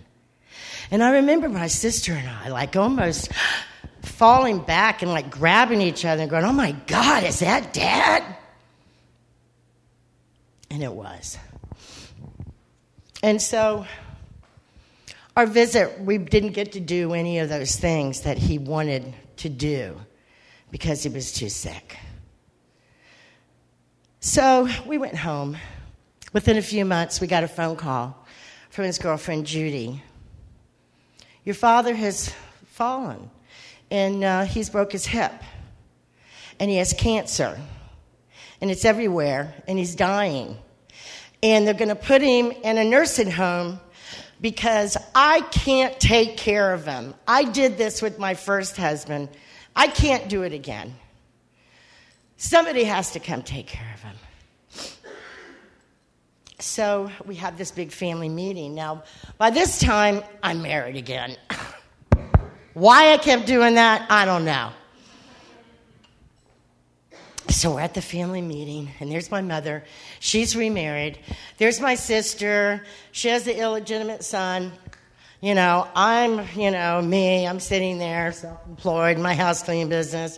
And 0.91 1.03
I 1.03 1.11
remember 1.11 1.49
my 1.49 1.67
sister 1.67 2.13
and 2.13 2.27
I, 2.27 2.49
like 2.49 2.75
almost 2.75 3.31
falling 4.01 4.59
back 4.59 5.01
and 5.01 5.11
like 5.11 5.29
grabbing 5.29 5.81
each 5.81 6.05
other 6.05 6.21
and 6.21 6.31
going, 6.31 6.45
Oh 6.45 6.53
my 6.53 6.73
God, 6.87 7.23
is 7.23 7.39
that 7.39 7.73
dad? 7.73 8.23
And 10.69 10.83
it 10.83 10.93
was. 10.93 11.37
And 13.21 13.41
so 13.41 13.85
our 15.35 15.45
visit, 15.45 15.99
we 15.99 16.17
didn't 16.17 16.53
get 16.53 16.73
to 16.73 16.79
do 16.79 17.13
any 17.13 17.39
of 17.39 17.49
those 17.49 17.75
things 17.75 18.21
that 18.21 18.37
he 18.37 18.57
wanted 18.57 19.13
to 19.37 19.49
do 19.49 19.99
because 20.71 21.03
he 21.03 21.09
was 21.09 21.31
too 21.31 21.49
sick. 21.49 21.97
So 24.21 24.67
we 24.85 24.97
went 24.97 25.15
home. 25.15 25.57
Within 26.31 26.57
a 26.57 26.61
few 26.61 26.85
months, 26.85 27.19
we 27.19 27.27
got 27.27 27.43
a 27.43 27.47
phone 27.47 27.75
call 27.75 28.25
from 28.69 28.85
his 28.85 28.99
girlfriend, 28.99 29.45
Judy. 29.45 30.03
Your 31.43 31.55
father 31.55 31.95
has 31.95 32.33
fallen, 32.67 33.31
and 33.89 34.23
uh, 34.23 34.43
he's 34.43 34.69
broke 34.69 34.91
his 34.91 35.05
hip, 35.05 35.31
and 36.59 36.69
he 36.69 36.77
has 36.77 36.93
cancer, 36.93 37.59
and 38.61 38.69
it's 38.69 38.85
everywhere, 38.85 39.55
and 39.67 39.79
he's 39.79 39.95
dying 39.95 40.57
and 41.41 41.65
they're 41.65 41.73
going 41.73 41.89
to 41.89 41.95
put 41.95 42.21
him 42.21 42.51
in 42.51 42.77
a 42.77 42.83
nursing 42.83 43.31
home 43.31 43.79
because 44.41 44.97
I 45.15 45.41
can't 45.41 45.99
take 45.99 46.37
care 46.37 46.73
of 46.73 46.85
him. 46.85 47.13
I 47.27 47.43
did 47.43 47.77
this 47.77 48.01
with 48.01 48.19
my 48.19 48.33
first 48.33 48.77
husband. 48.77 49.29
I 49.75 49.87
can't 49.87 50.29
do 50.29 50.43
it 50.43 50.53
again. 50.53 50.95
Somebody 52.37 52.85
has 52.85 53.11
to 53.11 53.19
come 53.19 53.43
take 53.43 53.67
care 53.67 53.93
of 53.93 54.01
him. 54.01 54.15
So 56.59 57.09
we 57.25 57.35
have 57.35 57.57
this 57.57 57.71
big 57.71 57.91
family 57.91 58.29
meeting. 58.29 58.75
Now, 58.75 59.03
by 59.37 59.49
this 59.49 59.79
time, 59.79 60.23
I'm 60.43 60.61
married 60.61 60.97
again. 60.97 61.37
Why 62.73 63.13
I 63.13 63.17
kept 63.17 63.45
doing 63.45 63.75
that, 63.75 64.05
I 64.09 64.25
don't 64.25 64.45
know. 64.45 64.71
So 67.49 67.73
we're 67.73 67.81
at 67.81 67.95
the 67.95 68.01
family 68.01 68.41
meeting, 68.41 68.91
and 68.99 69.11
there's 69.11 69.31
my 69.31 69.41
mother. 69.41 69.83
She's 70.19 70.55
remarried. 70.55 71.17
There's 71.57 71.81
my 71.81 71.95
sister. 71.95 72.85
She 73.11 73.29
has 73.29 73.43
the 73.43 73.59
illegitimate 73.59 74.23
son. 74.23 74.71
You 75.41 75.55
know, 75.55 75.87
I'm, 75.95 76.45
you 76.55 76.69
know, 76.69 77.01
me. 77.01 77.47
I'm 77.47 77.59
sitting 77.59 77.97
there, 77.97 78.31
self 78.33 78.59
employed, 78.67 79.17
my 79.17 79.33
house 79.33 79.63
cleaning 79.63 79.89
business. 79.89 80.37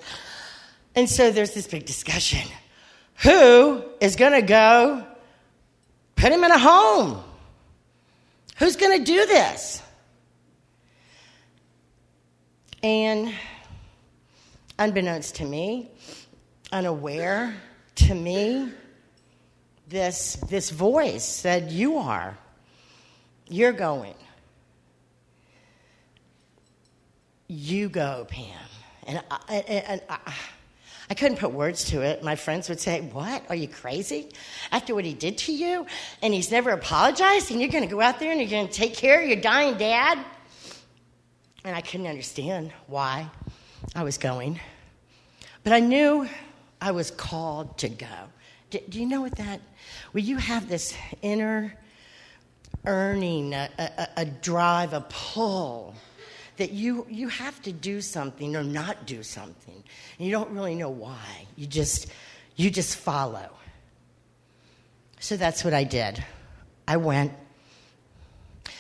And 0.96 1.10
so 1.10 1.32
there's 1.32 1.54
this 1.54 1.68
big 1.68 1.86
discussion. 1.86 2.48
Who 3.24 3.84
is 4.00 4.16
going 4.16 4.34
to 4.34 4.42
go 4.42 5.06
put 6.16 6.32
him 6.32 6.44
in 6.46 6.52
a 6.52 6.60
home? 6.60 7.22
Who's 8.58 8.78
going 8.78 8.98
to 9.00 9.04
do 9.04 9.26
this? 9.26 9.82
And 12.82 13.34
unbeknownst 14.80 15.36
to 15.36 15.46
me, 15.46 15.92
unaware 16.72 17.54
to 17.96 18.16
me, 18.16 18.72
this, 19.88 20.36
this 20.50 20.70
voice 20.70 21.26
said, 21.26 21.72
You 21.72 21.98
are. 21.98 22.38
You're 23.48 23.74
going. 23.74 24.16
You 27.48 27.90
go, 27.90 28.26
Pam. 28.30 28.46
And 29.06 29.22
I, 29.30 29.56
and 29.56 30.02
I, 30.08 30.34
I 31.10 31.14
couldn't 31.14 31.40
put 31.40 31.52
words 31.52 31.84
to 31.86 32.02
it. 32.02 32.24
My 32.24 32.38
friends 32.38 32.70
would 32.70 32.80
say, 32.80 33.02
What? 33.02 33.44
Are 33.50 33.56
you 33.56 33.68
crazy? 33.68 34.30
After 34.72 34.96
what 34.96 35.04
he 35.04 35.14
did 35.14 35.38
to 35.40 35.52
you? 35.52 35.86
And 36.22 36.34
he's 36.34 36.52
never 36.52 36.70
apologized? 36.70 37.52
And 37.52 37.60
you're 37.60 37.70
going 37.70 37.84
to 37.84 37.94
go 37.94 38.00
out 38.00 38.20
there 38.20 38.32
and 38.32 38.40
you're 38.40 38.50
going 38.50 38.68
to 38.68 38.74
take 38.74 38.96
care 38.96 39.22
of 39.22 39.28
your 39.28 39.42
dying 39.42 39.78
dad? 39.78 40.18
And 41.66 41.76
I 41.76 41.82
couldn't 41.82 42.08
understand 42.08 42.72
why 42.88 43.30
I 43.94 44.04
was 44.04 44.18
going. 44.18 44.60
But 45.64 45.74
I 45.74 45.80
knew 45.80 46.30
I 46.82 46.92
was 46.92 47.12
called 47.12 47.78
to 47.78 47.90
go. 47.90 48.08
Do, 48.72 48.80
do 48.90 49.00
you 49.00 49.06
know 49.06 49.22
what 49.22 49.36
that? 49.36 49.62
Well, 50.14 50.24
you 50.24 50.38
have 50.38 50.68
this 50.68 50.96
inner 51.22 51.76
earning, 52.86 53.54
a, 53.54 53.70
a, 53.78 54.08
a 54.18 54.26
drive, 54.26 54.94
a 54.94 55.02
pull 55.02 55.94
that 56.58 56.72
you 56.72 57.06
you 57.10 57.28
have 57.28 57.62
to 57.64 57.72
do 57.72 58.02
something 58.02 58.56
or 58.56 58.64
not 58.64 59.06
do 59.06 59.22
something, 59.22 59.84
and 60.18 60.28
you 60.28 60.32
don't 60.32 60.50
really 60.50 60.76
know 60.76 60.90
why. 60.90 61.46
You 61.56 61.68
just 61.68 62.08
you 62.56 62.72
just 62.72 62.96
follow. 62.96 63.50
So 65.20 65.38
that's 65.38 65.64
what 65.64 65.74
I 65.74 65.84
did. 65.84 66.24
I 66.88 66.98
went. 66.98 67.34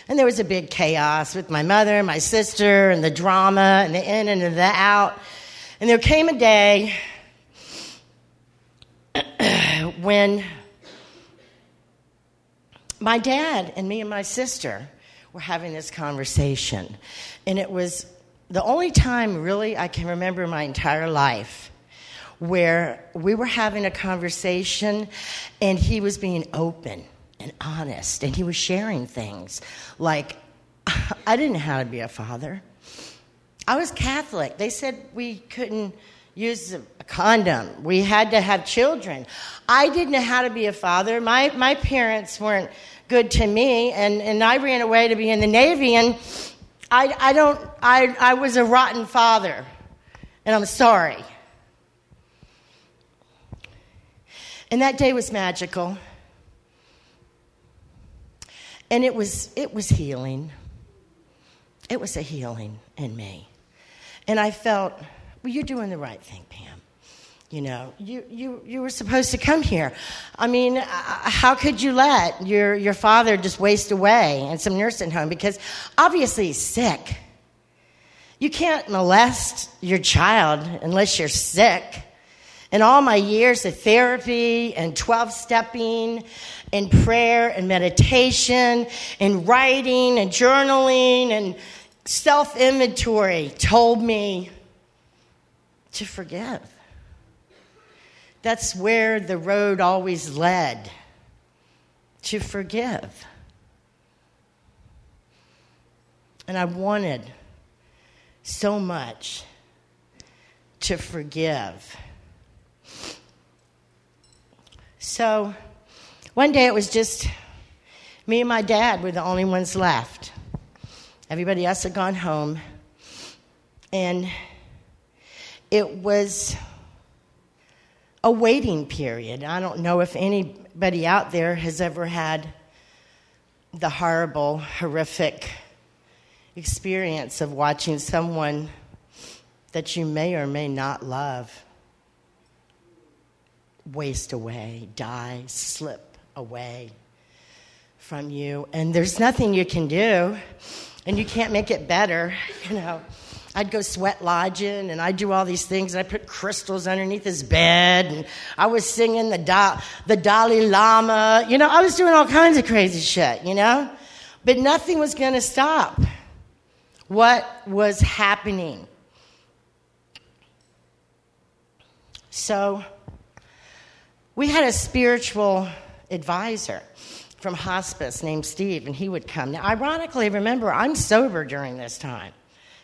And 0.07 0.17
there 0.17 0.25
was 0.25 0.39
a 0.39 0.43
big 0.43 0.71
chaos 0.71 1.35
with 1.35 1.49
my 1.49 1.61
mother, 1.61 2.01
my 2.01 2.17
sister, 2.17 2.89
and 2.89 3.03
the 3.03 3.11
drama, 3.11 3.83
and 3.85 3.93
the 3.93 4.03
in 4.03 4.27
and 4.27 4.41
the 4.41 4.61
out. 4.61 5.19
And 5.79 5.89
there 5.89 5.99
came 5.99 6.27
a 6.27 6.37
day 6.37 6.93
when 9.99 10.43
my 12.99 13.17
dad 13.17 13.73
and 13.75 13.87
me 13.87 14.01
and 14.01 14.09
my 14.09 14.21
sister 14.21 14.87
were 15.33 15.39
having 15.39 15.73
this 15.73 15.91
conversation, 15.91 16.97
and 17.47 17.57
it 17.57 17.71
was 17.71 18.05
the 18.49 18.63
only 18.63 18.91
time 18.91 19.41
really 19.41 19.77
I 19.77 19.87
can 19.87 20.07
remember 20.07 20.45
my 20.47 20.63
entire 20.63 21.09
life 21.09 21.71
where 22.39 23.05
we 23.13 23.35
were 23.35 23.45
having 23.45 23.85
a 23.85 23.91
conversation 23.91 25.07
and 25.61 25.77
he 25.77 26.01
was 26.01 26.17
being 26.17 26.47
open 26.53 27.03
and 27.39 27.53
honest 27.61 28.23
and 28.23 28.35
he 28.35 28.43
was 28.43 28.55
sharing 28.55 29.07
things 29.07 29.61
like 29.99 30.35
I 31.27 31.35
didn't 31.37 31.53
know 31.53 31.59
how 31.59 31.79
to 31.79 31.85
be 31.85 31.99
a 31.99 32.07
father. 32.07 32.61
I 33.67 33.77
was 33.77 33.91
Catholic. 33.91 34.57
They 34.57 34.69
said 34.69 34.97
we 35.13 35.37
couldn't 35.37 35.95
use 36.35 36.73
a 36.73 36.81
condom. 37.07 37.83
We 37.83 38.01
had 38.01 38.31
to 38.31 38.41
have 38.41 38.65
children. 38.65 39.25
I 39.67 39.89
didn't 39.89 40.11
know 40.11 40.21
how 40.21 40.43
to 40.43 40.49
be 40.49 40.65
a 40.67 40.73
father. 40.73 41.19
My, 41.19 41.51
my 41.55 41.75
parents 41.75 42.39
weren't 42.39 42.69
good 43.07 43.31
to 43.31 43.45
me, 43.45 43.91
and, 43.91 44.21
and 44.21 44.43
I 44.43 44.57
ran 44.57 44.81
away 44.81 45.09
to 45.09 45.15
be 45.15 45.29
in 45.29 45.41
the 45.41 45.47
Navy, 45.47 45.95
and 45.95 46.15
I, 46.89 47.13
I 47.19 47.33
don't, 47.33 47.59
I, 47.81 48.15
I 48.19 48.33
was 48.35 48.55
a 48.57 48.63
rotten 48.63 49.05
father, 49.05 49.65
and 50.45 50.55
I'm 50.55 50.65
sorry. 50.65 51.23
And 54.71 54.81
that 54.81 54.97
day 54.97 55.11
was 55.11 55.33
magical. 55.33 55.97
And 58.89 59.03
it 59.03 59.13
was, 59.13 59.49
it 59.55 59.73
was 59.73 59.89
healing. 59.89 60.51
It 61.89 61.99
was 61.99 62.15
a 62.15 62.21
healing 62.21 62.79
in 62.97 63.15
me. 63.15 63.49
And 64.27 64.39
I 64.39 64.51
felt, 64.51 64.93
well, 65.43 65.51
you're 65.51 65.63
doing 65.63 65.89
the 65.89 65.97
right 65.97 66.21
thing, 66.21 66.45
Pam. 66.49 66.81
You 67.49 67.61
know, 67.61 67.93
you, 67.97 68.23
you, 68.29 68.61
you 68.65 68.81
were 68.81 68.89
supposed 68.89 69.31
to 69.31 69.37
come 69.37 69.61
here. 69.61 69.91
I 70.39 70.47
mean, 70.47 70.77
uh, 70.77 70.85
how 70.85 71.53
could 71.53 71.81
you 71.81 71.91
let 71.91 72.47
your, 72.47 72.75
your 72.75 72.93
father 72.93 73.35
just 73.35 73.59
waste 73.59 73.91
away 73.91 74.47
in 74.47 74.57
some 74.57 74.77
nursing 74.77 75.11
home? 75.11 75.27
Because 75.27 75.59
obviously 75.97 76.47
he's 76.47 76.61
sick. 76.61 77.17
You 78.39 78.49
can't 78.49 78.87
molest 78.87 79.69
your 79.81 79.99
child 79.99 80.61
unless 80.81 81.19
you're 81.19 81.27
sick. 81.27 81.83
In 82.71 82.81
all 82.81 83.01
my 83.01 83.17
years 83.17 83.65
of 83.65 83.77
therapy 83.77 84.73
and 84.73 84.95
12 84.95 85.33
stepping 85.33 86.23
and 86.71 86.89
prayer 87.03 87.49
and 87.49 87.67
meditation 87.67 88.87
and 89.19 89.45
writing 89.45 90.19
and 90.19 90.31
journaling 90.31 91.31
and 91.31 91.55
self 92.05 92.55
inventory 92.55 93.51
told 93.57 94.01
me 94.01 94.49
to 95.93 96.05
forgive. 96.05 96.61
That's 98.41 98.75
where 98.75 99.19
the 99.19 99.37
road 99.37 99.81
always 99.81 100.35
led 100.35 100.89
to 102.23 102.39
forgive. 102.39 103.25
And 106.47 106.57
I 106.57 106.65
wanted 106.65 107.21
so 108.43 108.79
much 108.79 109.43
to 110.81 110.97
forgive. 110.97 111.95
So 114.97 115.53
one 116.33 116.51
day 116.51 116.65
it 116.65 116.73
was 116.73 116.89
just 116.89 117.27
me 118.25 118.41
and 118.41 118.49
my 118.49 118.61
dad 118.61 119.03
were 119.03 119.11
the 119.11 119.23
only 119.23 119.45
ones 119.45 119.75
left. 119.75 120.31
Everybody 121.29 121.65
else 121.65 121.83
had 121.83 121.93
gone 121.93 122.15
home. 122.15 122.59
And 123.93 124.27
it 125.71 125.89
was 125.89 126.55
a 128.23 128.29
waiting 128.29 128.85
period. 128.85 129.43
I 129.43 129.61
don't 129.61 129.79
know 129.79 130.01
if 130.01 130.15
anybody 130.17 131.07
out 131.07 131.31
there 131.31 131.55
has 131.55 131.79
ever 131.79 132.05
had 132.05 132.47
the 133.73 133.89
horrible, 133.89 134.57
horrific 134.57 135.49
experience 136.57 137.39
of 137.39 137.53
watching 137.53 137.97
someone 137.97 138.69
that 139.71 139.95
you 139.95 140.05
may 140.05 140.35
or 140.35 140.45
may 140.45 140.67
not 140.67 141.03
love 141.03 141.63
waste 143.91 144.33
away, 144.33 144.89
die, 144.95 145.43
slip 145.47 146.17
away 146.35 146.91
from 147.97 148.29
you. 148.29 148.67
And 148.73 148.93
there's 148.93 149.19
nothing 149.19 149.53
you 149.53 149.65
can 149.65 149.87
do, 149.87 150.37
and 151.05 151.17
you 151.17 151.25
can't 151.25 151.53
make 151.53 151.71
it 151.71 151.87
better, 151.87 152.33
you 152.69 152.75
know. 152.75 153.01
I'd 153.53 153.69
go 153.69 153.81
sweat 153.81 154.23
lodging 154.23 154.89
and 154.89 155.01
I'd 155.01 155.17
do 155.17 155.31
all 155.31 155.43
these 155.43 155.65
things. 155.65 155.95
I 155.95 156.03
put 156.03 156.25
crystals 156.25 156.87
underneath 156.87 157.23
his 157.23 157.43
bed 157.43 158.05
and 158.05 158.25
I 158.57 158.67
was 158.67 158.89
singing 158.89 159.29
the, 159.29 159.37
da- 159.37 159.81
the 160.07 160.15
Dalai 160.15 160.67
Lama. 160.67 161.45
You 161.49 161.57
know, 161.57 161.67
I 161.69 161.81
was 161.81 161.95
doing 161.95 162.13
all 162.13 162.27
kinds 162.27 162.57
of 162.57 162.65
crazy 162.65 163.01
shit, 163.01 163.43
you 163.43 163.53
know? 163.53 163.89
But 164.45 164.57
nothing 164.57 164.99
was 164.99 165.15
going 165.15 165.33
to 165.33 165.41
stop 165.41 165.99
what 167.07 167.45
was 167.67 167.99
happening. 167.99 168.87
So 172.29 172.83
we 174.35 174.47
had 174.47 174.63
a 174.63 174.71
spiritual 174.71 175.67
advisor 176.09 176.81
from 177.37 177.53
hospice 177.53 178.23
named 178.23 178.45
Steve, 178.45 178.85
and 178.85 178.95
he 178.95 179.09
would 179.09 179.27
come. 179.27 179.51
Now, 179.51 179.63
ironically, 179.63 180.29
remember, 180.29 180.71
I'm 180.71 180.95
sober 180.95 181.43
during 181.43 181.75
this 181.77 181.97
time 181.97 182.31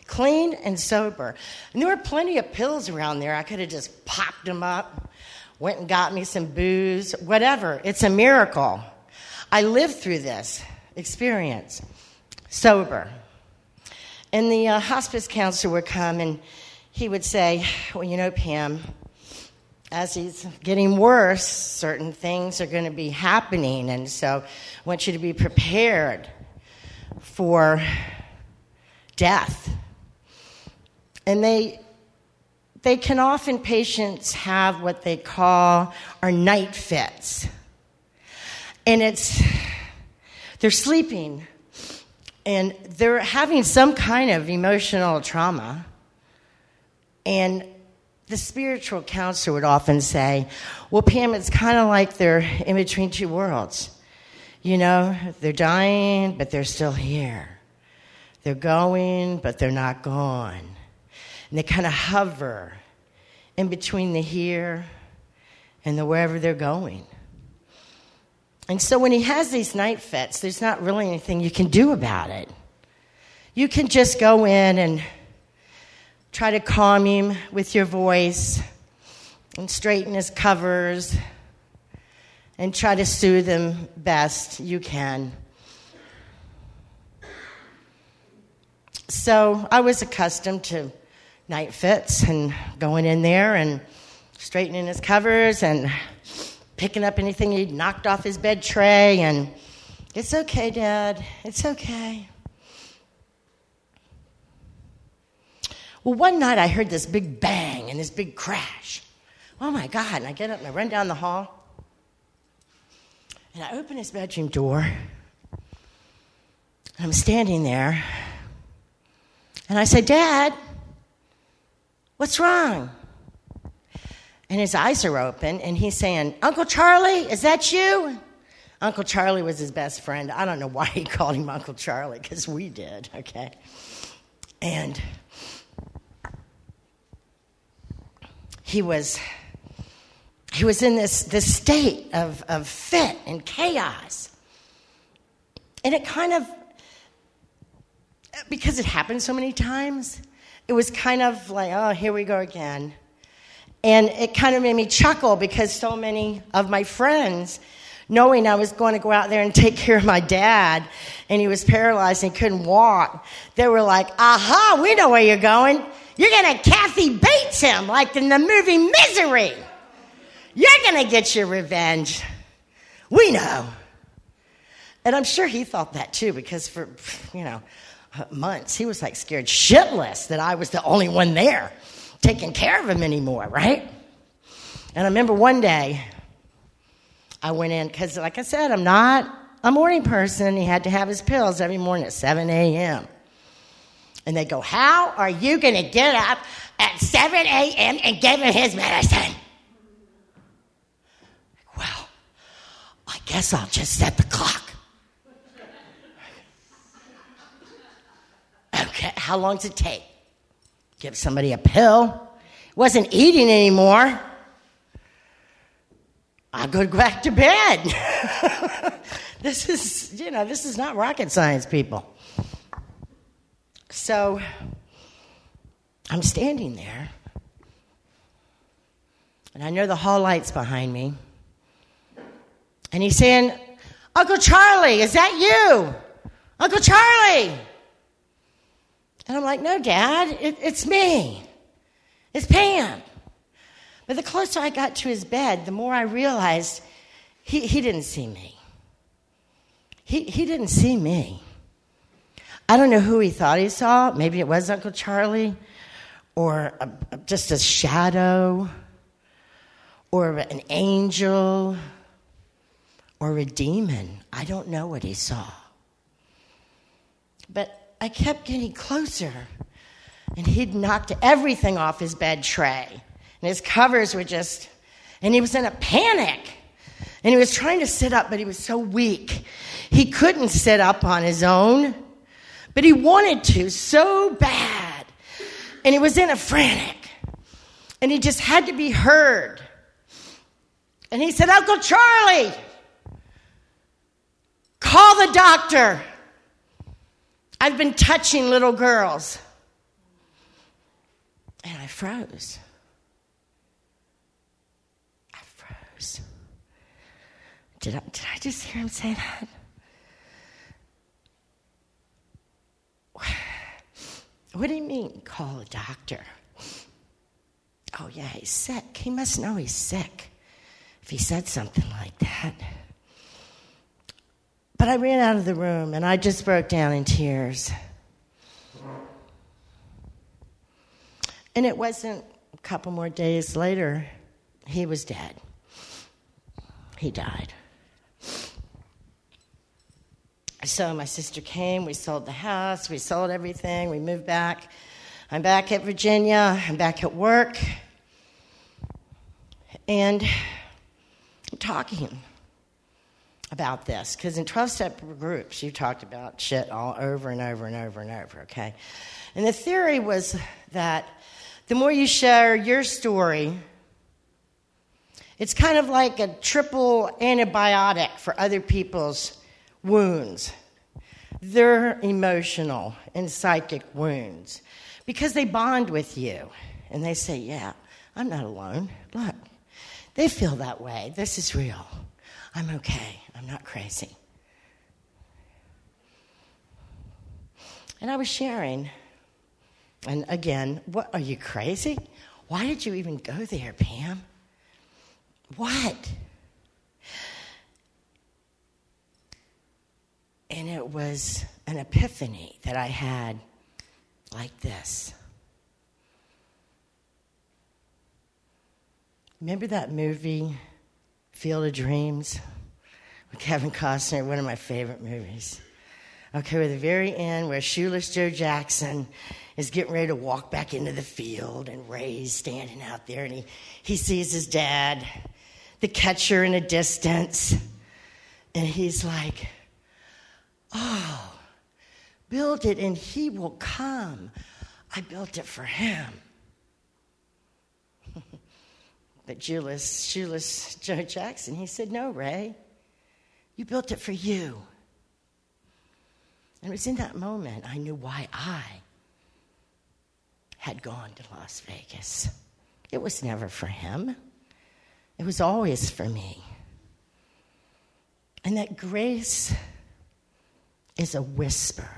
clean 0.08 0.54
and 0.54 0.80
sober. 0.80 1.36
And 1.74 1.82
there 1.82 1.90
were 1.90 2.02
plenty 2.02 2.38
of 2.38 2.52
pills 2.52 2.90
around 2.90 3.20
there. 3.20 3.36
I 3.36 3.44
could 3.44 3.60
have 3.60 3.70
just 3.70 4.06
popped 4.06 4.46
them 4.46 4.64
up, 4.64 5.12
went 5.60 5.80
and 5.80 5.88
got 5.88 6.14
me 6.14 6.24
some 6.24 6.46
booze, 6.46 7.14
whatever. 7.20 7.82
It's 7.84 8.04
a 8.04 8.10
miracle. 8.10 8.82
I 9.52 9.62
lived 9.62 9.96
through 9.96 10.20
this 10.20 10.62
experience 10.96 11.82
sober. 12.50 13.10
And 14.34 14.52
the 14.52 14.68
uh, 14.68 14.80
hospice 14.80 15.28
counselor 15.28 15.74
would 15.74 15.86
come 15.86 16.20
and 16.20 16.40
he 16.92 17.08
would 17.08 17.24
say, 17.24 17.66
Well, 17.94 18.04
you 18.04 18.18
know, 18.18 18.32
Pam, 18.32 18.82
as 19.92 20.14
he's 20.14 20.46
getting 20.64 20.98
worse, 20.98 21.48
certain 21.48 22.12
things 22.12 22.60
are 22.60 22.66
going 22.66 22.84
to 22.86 22.92
be 22.92 23.10
happening. 23.10 23.90
And 23.90 24.10
so 24.10 24.44
I 24.46 24.82
want 24.84 25.08
you 25.08 25.14
to 25.14 25.20
be 25.20 25.32
prepared 25.32 26.28
for 27.20 27.82
death. 29.16 29.70
And 31.28 31.44
they, 31.44 31.82
they 32.84 32.96
can 32.96 33.20
often, 33.20 33.60
patients 33.60 34.32
have 34.32 34.82
what 34.82 35.02
they 35.02 35.18
call 35.18 35.94
are 36.24 36.32
night 36.32 36.74
fits. 36.74 37.46
And 38.86 39.04
it's, 39.04 39.44
they're 40.60 40.72
sleeping 40.72 41.46
and 42.46 42.74
they're 42.92 43.20
having 43.20 43.64
some 43.64 43.94
kind 43.94 44.32
of 44.32 44.50
emotional 44.50 45.20
trauma. 45.20 45.86
And 47.26 47.66
the 48.28 48.38
spiritual 48.38 49.02
counselor 49.02 49.56
would 49.56 49.66
often 49.66 50.00
say, 50.00 50.48
Well, 50.92 51.02
Pam, 51.02 51.34
it's 51.34 51.50
kind 51.50 51.78
of 51.78 51.90
like 51.90 52.16
they're 52.16 52.40
in 52.66 52.78
between 52.78 53.12
two 53.12 53.28
worlds. 53.28 53.90
You 54.62 54.78
know, 54.78 55.14
they're 55.42 55.52
dying, 55.52 56.38
but 56.38 56.52
they're 56.52 56.64
still 56.64 56.94
here. 56.94 57.50
They're 58.44 58.56
going, 58.56 59.40
but 59.40 59.60
they're 59.60 59.72
not 59.72 60.04
gone 60.04 60.77
and 61.50 61.58
they 61.58 61.64
kind 61.64 61.86
of 61.86 61.94
hover 61.94 62.74
in 63.56 63.68
between 63.68 64.14
the 64.14 64.22
here 64.22 64.86
and 65.86 65.98
the 65.98 66.06
wherever 66.06 66.40
they're 66.40 66.54
going. 66.54 67.06
And 68.70 68.82
so 68.82 69.00
when 69.00 69.12
he 69.12 69.22
has 69.24 69.50
these 69.50 69.74
night 69.74 70.02
fits, 70.02 70.42
there's 70.42 70.62
not 70.62 70.82
really 70.82 71.08
anything 71.08 71.40
you 71.40 71.52
can 71.52 71.68
do 71.68 71.92
about 71.92 72.30
it. 72.30 72.50
You 73.54 73.68
can 73.68 73.88
just 73.88 74.20
go 74.20 74.46
in 74.46 74.78
and 74.78 75.02
try 76.32 76.52
to 76.52 76.60
calm 76.60 77.06
him 77.06 77.36
with 77.52 77.74
your 77.74 77.86
voice 77.86 78.62
and 79.58 79.72
straighten 79.72 80.14
his 80.14 80.30
covers 80.30 81.16
and 82.58 82.76
try 82.76 82.94
to 82.94 83.06
soothe 83.06 83.48
him 83.48 83.88
best 83.96 84.60
you 84.60 84.80
can. 84.80 85.32
So 89.08 89.68
I 89.72 89.80
was 89.80 90.02
accustomed 90.02 90.66
to 90.66 90.92
night 91.50 91.74
fits 91.74 92.24
and 92.24 92.54
going 92.80 93.06
in 93.06 93.22
there 93.22 93.56
and 93.56 93.82
straightening 94.38 94.88
his 94.88 95.00
covers 95.00 95.64
and 95.64 95.92
picking 96.76 97.04
up 97.04 97.20
anything 97.20 97.52
he'd 97.52 97.72
knocked 97.72 98.06
off 98.06 98.24
his 98.24 98.38
bed 98.38 98.62
tray 98.62 99.22
and 99.22 99.50
it's 100.14 100.34
okay, 100.34 100.72
Dad. 100.72 101.24
It's 101.44 101.64
okay. 101.64 102.28
Well, 106.04 106.16
one 106.16 106.40
night 106.40 106.58
I 106.58 106.68
heard 106.68 106.90
this 106.90 107.06
big 107.06 107.40
bang 107.40 107.90
and 107.90 108.00
this 108.00 108.10
big 108.10 108.36
crash. 108.36 109.04
Oh 109.60 109.72
my 109.72 109.88
God. 109.88 110.16
And 110.16 110.28
I 110.28 110.32
get 110.32 110.50
up 110.50 110.60
and 110.60 110.68
I 110.68 110.72
run 110.72 110.90
down 110.90 111.08
the 111.08 111.14
hall 111.14 111.64
and 113.54 113.64
I 113.64 113.78
open 113.78 113.98
his 113.98 114.12
bedroom 114.12 114.48
door. 114.48 114.80
And 114.82 114.92
I'm 117.00 117.14
standing 117.14 117.64
there 117.64 118.04
and 119.70 119.78
I 119.78 119.84
say, 119.84 120.02
Dad, 120.02 120.54
What's 122.18 122.40
wrong? 122.40 122.90
And 124.50 124.60
his 124.60 124.76
eyes 124.76 125.04
are 125.06 125.18
open, 125.18 125.60
and 125.62 125.78
he's 125.78 125.96
saying, 125.96 126.36
Uncle 126.42 126.66
Charlie, 126.66 127.30
is 127.32 127.42
that 127.42 127.72
you? 127.72 128.20
Uncle 128.82 129.04
Charlie 129.04 129.42
was 129.42 129.60
his 129.60 129.72
best 129.72 130.02
friend. 130.02 130.32
I 130.32 130.46
don't 130.46 130.60
know 130.60 130.68
why 130.68 130.86
he 130.86 131.04
called 131.04 131.36
him 131.36 131.50
Uncle 131.50 131.74
Charlie, 131.74 132.20
because 132.20 132.48
we 132.48 132.70
did, 132.70 133.10
okay? 133.16 133.52
And 134.62 135.02
he 138.64 138.82
was 138.82 139.20
he 140.58 140.66
was 140.66 140.82
in 140.82 140.96
this, 140.96 141.24
this 141.24 141.56
state 141.56 142.08
of, 142.14 142.44
of 142.50 142.68
fit 142.68 143.16
and 143.28 143.46
chaos. 143.46 144.32
And 145.84 145.94
it 145.94 146.04
kind 146.04 146.34
of, 146.34 146.50
because 148.50 148.80
it 148.80 148.86
happened 148.86 149.22
so 149.22 149.34
many 149.34 149.54
times, 149.54 150.20
it 150.68 150.74
was 150.74 150.92
kind 150.92 151.22
of 151.22 151.50
like, 151.50 151.72
oh, 151.74 151.92
here 151.92 152.12
we 152.14 152.24
go 152.24 152.40
again. 152.40 152.94
And 153.84 154.10
it 154.10 154.34
kind 154.34 154.56
of 154.56 154.64
made 154.64 154.74
me 154.74 154.86
chuckle 154.86 155.36
because 155.36 155.72
so 155.72 155.96
many 155.96 156.42
of 156.54 156.70
my 156.70 156.84
friends 156.84 157.60
knowing 158.10 158.48
I 158.48 158.56
was 158.56 158.72
going 158.72 158.94
to 158.94 159.00
go 159.00 159.12
out 159.12 159.30
there 159.30 159.42
and 159.42 159.54
take 159.54 159.76
care 159.76 159.98
of 159.98 160.06
my 160.06 160.20
dad, 160.20 160.84
and 161.30 161.42
he 161.42 161.48
was 161.48 161.64
paralyzed 161.64 162.24
and 162.24 162.34
couldn't 162.34 162.64
walk. 162.64 163.26
They 163.56 163.68
were 163.68 163.82
like, 163.82 164.08
aha, 164.18 164.80
we 164.82 164.96
know 164.96 165.10
where 165.10 165.22
you're 165.22 165.38
going. 165.38 165.84
You're 166.16 166.30
going 166.30 166.58
to 166.58 166.70
Kathy 166.70 167.18
Bates 167.18 167.62
him, 167.62 167.88
like 167.88 168.16
in 168.16 168.30
the 168.30 168.40
movie 168.40 168.78
Misery. 168.78 169.52
You're 170.56 170.72
going 170.90 171.04
to 171.04 171.12
get 171.12 171.36
your 171.36 171.48
revenge. 171.48 172.24
We 173.10 173.32
know. 173.32 173.68
And 175.06 175.16
I'm 175.16 175.24
sure 175.24 175.48
he 175.48 175.64
thought 175.64 175.94
that 175.94 176.14
too, 176.14 176.34
because 176.34 176.68
for, 176.68 176.90
you 177.34 177.44
know, 177.44 177.62
months, 178.32 178.76
he 178.76 178.86
was 178.86 179.02
like 179.02 179.16
scared 179.16 179.46
shitless 179.46 180.28
that 180.28 180.40
I 180.40 180.56
was 180.56 180.70
the 180.70 180.84
only 180.84 181.10
one 181.10 181.34
there 181.34 181.72
taking 182.22 182.54
care 182.54 182.82
of 182.82 182.90
him 182.90 183.04
anymore, 183.04 183.48
right? 183.48 183.90
And 184.96 185.06
I 185.06 185.10
remember 185.10 185.34
one 185.34 185.62
day 185.62 186.04
I 187.42 187.52
went 187.52 187.74
in, 187.74 187.88
because 187.88 188.18
like 188.18 188.38
I 188.38 188.42
said, 188.42 188.72
I'm 188.72 188.84
not 188.84 189.34
a 189.64 189.72
morning 189.72 190.04
person. 190.04 190.58
He 190.58 190.66
had 190.66 190.84
to 190.86 190.90
have 190.90 191.08
his 191.08 191.22
pills 191.22 191.62
every 191.62 191.78
morning 191.78 192.06
at 192.06 192.14
7 192.14 192.50
a.m. 192.50 193.08
And 194.26 194.36
they 194.36 194.46
go, 194.46 194.60
How 194.60 195.12
are 195.12 195.30
you 195.30 195.60
going 195.60 195.76
to 195.76 195.90
get 195.90 196.16
up 196.16 196.40
at 196.80 197.00
7 197.00 197.34
a.m. 197.34 198.00
and 198.04 198.20
give 198.20 198.40
him 198.40 198.54
his 198.54 198.76
medicine? 198.76 199.36
Well, 201.78 202.10
I 203.08 203.20
guess 203.26 203.54
I'll 203.54 203.68
just 203.68 203.98
set 203.98 204.18
the 204.18 204.24
clock. 204.24 204.67
Okay, 208.82 209.12
how 209.16 209.38
long 209.38 209.56
does 209.56 209.66
it 209.66 209.76
take? 209.76 210.04
Give 211.00 211.16
somebody 211.16 211.54
a 211.54 211.58
pill. 211.58 212.28
Wasn't 212.76 213.08
eating 213.12 213.50
anymore. 213.50 214.20
I'll 216.54 216.68
go 216.68 216.88
back 216.88 217.24
to 217.24 217.32
bed. 217.32 217.84
this 219.42 219.70
is, 219.70 220.20
you 220.20 220.32
know, 220.32 220.46
this 220.46 220.66
is 220.66 220.78
not 220.78 220.96
rocket 220.96 221.32
science, 221.32 221.66
people. 221.66 222.12
So 223.90 224.40
I'm 226.10 226.22
standing 226.22 226.76
there, 226.76 227.10
and 229.54 229.64
I 229.64 229.70
know 229.70 229.88
the 229.88 229.96
hall 229.96 230.20
lights 230.22 230.52
behind 230.52 230.94
me. 230.94 231.14
And 232.92 233.04
he's 233.04 233.18
saying, 233.18 233.52
Uncle 234.16 234.38
Charlie, 234.38 235.02
is 235.02 235.14
that 235.14 235.34
you? 235.34 235.94
Uncle 236.60 236.80
Charlie. 236.80 237.58
And 239.28 239.38
I'm 239.38 239.44
like, 239.44 239.62
no, 239.62 239.80
Dad, 239.80 240.38
it, 240.42 240.58
it's 240.62 240.86
me. 240.86 241.44
It's 242.34 242.48
Pam. 242.48 243.02
But 244.06 244.16
the 244.16 244.24
closer 244.24 244.60
I 244.60 244.70
got 244.70 244.96
to 244.98 245.10
his 245.10 245.26
bed, 245.26 245.66
the 245.66 245.72
more 245.72 245.94
I 245.94 246.04
realized 246.04 246.82
he, 247.44 247.68
he 247.68 247.82
didn't 247.82 248.04
see 248.04 248.28
me. 248.28 248.58
He, 250.06 250.24
he 250.24 250.46
didn't 250.46 250.70
see 250.70 250.96
me. 250.96 251.42
I 252.70 252.78
don't 252.78 252.90
know 252.90 253.02
who 253.02 253.20
he 253.20 253.30
thought 253.30 253.60
he 253.60 253.70
saw. 253.70 254.12
Maybe 254.12 254.40
it 254.40 254.48
was 254.48 254.70
Uncle 254.70 254.92
Charlie, 254.92 255.56
or 256.36 256.74
a, 256.80 256.90
a, 257.12 257.18
just 257.18 257.52
a 257.52 257.58
shadow, 257.58 258.70
or 260.12 260.38
an 260.38 260.62
angel, 260.70 261.76
or 263.20 263.38
a 263.38 263.46
demon. 263.46 264.20
I 264.32 264.46
don't 264.46 264.70
know 264.70 264.88
what 264.88 265.04
he 265.04 265.14
saw. 265.14 265.50
I 268.00 268.10
kept 268.10 268.46
getting 268.46 268.74
closer. 268.74 269.34
And 270.36 270.46
he'd 270.46 270.76
knocked 270.76 271.14
everything 271.22 271.78
off 271.78 272.00
his 272.00 272.14
bed 272.14 272.44
tray. 272.44 272.88
And 272.90 273.48
his 273.48 273.62
covers 273.62 274.14
were 274.14 274.24
just, 274.24 274.70
and 275.22 275.34
he 275.34 275.42
was 275.42 275.56
in 275.56 275.66
a 275.66 275.72
panic. 275.72 276.40
And 277.24 277.34
he 277.34 277.38
was 277.38 277.54
trying 277.54 277.80
to 277.80 277.88
sit 277.88 278.14
up, 278.14 278.30
but 278.30 278.40
he 278.40 278.46
was 278.46 278.58
so 278.58 278.78
weak. 278.78 279.46
He 279.90 280.12
couldn't 280.12 280.50
sit 280.50 280.80
up 280.80 281.04
on 281.04 281.24
his 281.24 281.44
own, 281.44 281.96
but 282.74 282.84
he 282.84 282.94
wanted 282.94 283.44
to 283.46 283.70
so 283.70 284.32
bad. 284.36 285.06
And 285.84 285.94
he 285.94 286.00
was 286.00 286.18
in 286.18 286.30
a 286.30 286.36
frantic. 286.36 287.10
And 288.02 288.12
he 288.12 288.20
just 288.20 288.40
had 288.40 288.68
to 288.68 288.74
be 288.74 288.92
heard. 288.92 289.62
And 291.12 291.22
he 291.22 291.32
said, 291.32 291.50
Uncle 291.50 291.78
Charlie, 291.78 292.54
call 294.80 295.26
the 295.26 295.34
doctor. 295.34 296.02
I've 297.60 297.78
been 297.78 297.94
touching 297.94 298.50
little 298.50 298.72
girls. 298.72 299.40
And 301.64 301.78
I 301.82 301.88
froze. 301.88 302.60
I 305.34 305.40
froze. 305.56 306.22
Did 307.80 307.96
I, 307.96 308.00
did 308.12 308.26
I 308.34 308.40
just 308.40 308.64
hear 308.64 308.82
him 308.82 308.90
say 308.90 309.14
that? 309.16 309.48
What 314.54 314.70
do 314.70 314.74
you 314.74 314.82
mean, 314.82 315.22
call 315.24 315.60
a 315.60 315.66
doctor? 315.66 316.24
Oh, 318.00 318.10
yeah, 318.12 318.28
he's 318.28 318.50
sick. 318.50 318.98
He 318.98 319.12
must 319.12 319.40
know 319.40 319.56
he's 319.56 319.76
sick 319.76 320.32
if 321.04 321.12
he 321.12 321.20
said 321.20 321.48
something 321.48 321.88
like 321.92 322.18
that. 322.20 322.54
But 324.78 324.90
I 324.90 324.98
ran 324.98 325.20
out 325.20 325.36
of 325.36 325.46
the 325.46 325.56
room 325.56 325.94
and 325.94 326.06
I 326.06 326.18
just 326.18 326.46
broke 326.46 326.70
down 326.70 326.94
in 326.94 327.04
tears. 327.04 327.72
And 331.56 331.66
it 331.66 331.76
wasn't 331.76 332.24
a 332.54 332.58
couple 332.58 332.92
more 332.92 333.10
days 333.10 333.56
later, 333.56 334.06
he 334.68 334.86
was 334.86 335.04
dead. 335.06 335.36
He 337.00 337.10
died. 337.10 337.54
So 340.64 340.94
my 340.94 341.06
sister 341.06 341.42
came, 341.42 341.86
we 341.86 341.94
sold 341.94 342.26
the 342.26 342.32
house, 342.32 342.90
we 342.90 342.98
sold 342.98 343.32
everything, 343.32 343.90
we 343.90 344.00
moved 344.00 344.26
back. 344.26 344.72
I'm 345.32 345.42
back 345.42 345.72
at 345.72 345.84
Virginia, 345.84 346.62
I'm 346.68 346.78
back 346.78 347.04
at 347.04 347.16
work, 347.16 347.58
and 349.88 350.22
I'm 351.52 351.58
talking 351.58 352.22
about 353.52 353.86
this 353.86 354.16
because 354.16 354.38
in 354.38 354.46
12 354.46 354.70
step 354.70 355.02
groups 355.20 355.64
you 355.64 355.72
talked 355.72 356.04
about 356.04 356.40
shit 356.40 356.70
all 356.70 356.96
over 357.00 357.30
and 357.30 357.42
over 357.42 357.66
and 357.66 357.76
over 357.76 358.02
and 358.02 358.12
over, 358.12 358.42
okay? 358.42 358.74
And 359.36 359.46
the 359.46 359.54
theory 359.54 360.00
was 360.00 360.38
that 360.72 361.06
the 361.68 361.76
more 361.76 361.92
you 361.92 362.08
share 362.08 362.56
your 362.56 362.84
story, 362.84 363.58
it's 365.38 365.54
kind 365.54 365.78
of 365.78 365.88
like 365.88 366.20
a 366.20 366.28
triple 366.42 367.16
antibiotic 367.22 368.10
for 368.18 368.38
other 368.40 368.60
people's 368.60 369.38
wounds, 369.84 370.52
their 371.42 372.00
emotional 372.02 372.96
and 373.14 373.30
psychic 373.32 373.84
wounds, 373.94 374.62
because 375.06 375.34
they 375.34 375.46
bond 375.46 375.90
with 375.90 376.18
you 376.18 376.50
and 376.90 377.04
they 377.04 377.14
say, 377.14 377.38
Yeah, 377.38 377.74
I'm 378.16 378.30
not 378.30 378.44
alone. 378.44 378.90
Look, 379.14 379.36
they 380.16 380.28
feel 380.28 380.56
that 380.58 380.82
way. 380.82 381.14
This 381.16 381.38
is 381.38 381.54
real. 381.54 381.86
I'm 382.58 382.72
okay. 382.78 383.22
I'm 383.36 383.46
not 383.46 383.64
crazy. 383.64 384.16
And 388.02 388.10
I 388.10 388.18
was 388.18 388.28
sharing, 388.28 388.90
and 390.08 390.26
again, 390.28 390.82
what 390.88 391.12
are 391.14 391.20
you 391.20 391.38
crazy? 391.38 392.00
Why 392.48 392.66
did 392.66 392.84
you 392.84 392.96
even 392.96 393.18
go 393.18 393.46
there, 393.46 393.74
Pam? 393.74 394.24
What? 395.56 396.12
And 400.50 400.68
it 400.68 400.88
was 400.90 401.46
an 401.68 401.78
epiphany 401.78 402.58
that 402.64 402.76
I 402.76 402.88
had 402.88 403.40
like 404.34 404.60
this. 404.62 405.14
Remember 409.42 409.68
that 409.68 409.92
movie, 409.92 410.58
Field 411.38 411.66
of 411.66 411.74
Dreams? 411.74 412.40
with 413.30 413.40
Kevin 413.40 413.70
Costner, 413.70 414.26
one 414.26 414.40
of 414.40 414.46
my 414.46 414.56
favorite 414.56 415.04
movies. 415.04 415.62
Okay, 416.34 416.58
with 416.58 416.72
the 416.72 416.78
very 416.78 417.16
end 417.16 417.48
where 417.48 417.62
Shoeless 417.62 418.12
Joe 418.12 418.32
Jackson 418.32 419.08
is 419.56 419.70
getting 419.70 419.94
ready 419.94 420.08
to 420.08 420.16
walk 420.16 420.50
back 420.50 420.74
into 420.74 420.94
the 420.94 421.04
field 421.04 421.70
and 421.70 421.88
Ray's 421.88 422.34
standing 422.34 422.82
out 422.82 423.06
there 423.06 423.24
and 423.24 423.32
he, 423.32 423.46
he 423.84 423.98
sees 423.98 424.34
his 424.34 424.48
dad, 424.48 425.06
the 425.80 425.88
catcher 425.88 426.44
in 426.44 426.56
a 426.56 426.60
distance, 426.62 427.56
and 428.56 428.66
he's 428.66 429.06
like, 429.06 429.48
Oh, 430.74 431.40
build 432.30 432.66
it 432.66 432.80
and 432.80 432.98
he 432.98 433.30
will 433.30 433.58
come. 433.60 434.32
I 434.96 435.02
built 435.02 435.38
it 435.38 435.46
for 435.46 435.66
him. 435.66 436.08
But 439.28 439.44
shoeless, 439.44 440.76
Joe 440.76 441.04
Jackson, 441.04 441.54
he 441.54 441.68
said, 441.68 441.92
No, 441.92 442.10
Ray. 442.10 442.56
You 443.58 443.66
built 443.66 443.92
it 443.92 444.00
for 444.00 444.14
you. 444.14 444.62
And 446.62 446.70
it 446.70 446.72
was 446.72 446.88
in 446.88 446.96
that 446.96 447.16
moment 447.16 447.66
I 447.68 447.78
knew 447.78 447.94
why 447.94 448.30
I 448.32 448.64
had 450.58 450.82
gone 450.82 451.10
to 451.16 451.24
Las 451.36 451.62
Vegas. 451.62 452.30
It 452.92 453.02
was 453.02 453.22
never 453.22 453.50
for 453.50 453.68
him, 453.68 454.16
it 455.18 455.26
was 455.26 455.42
always 455.42 455.90
for 455.90 456.08
me. 456.08 456.42
And 458.46 458.56
that 458.58 458.78
grace 458.78 459.54
is 460.98 461.16
a 461.16 461.22
whisper. 461.22 461.90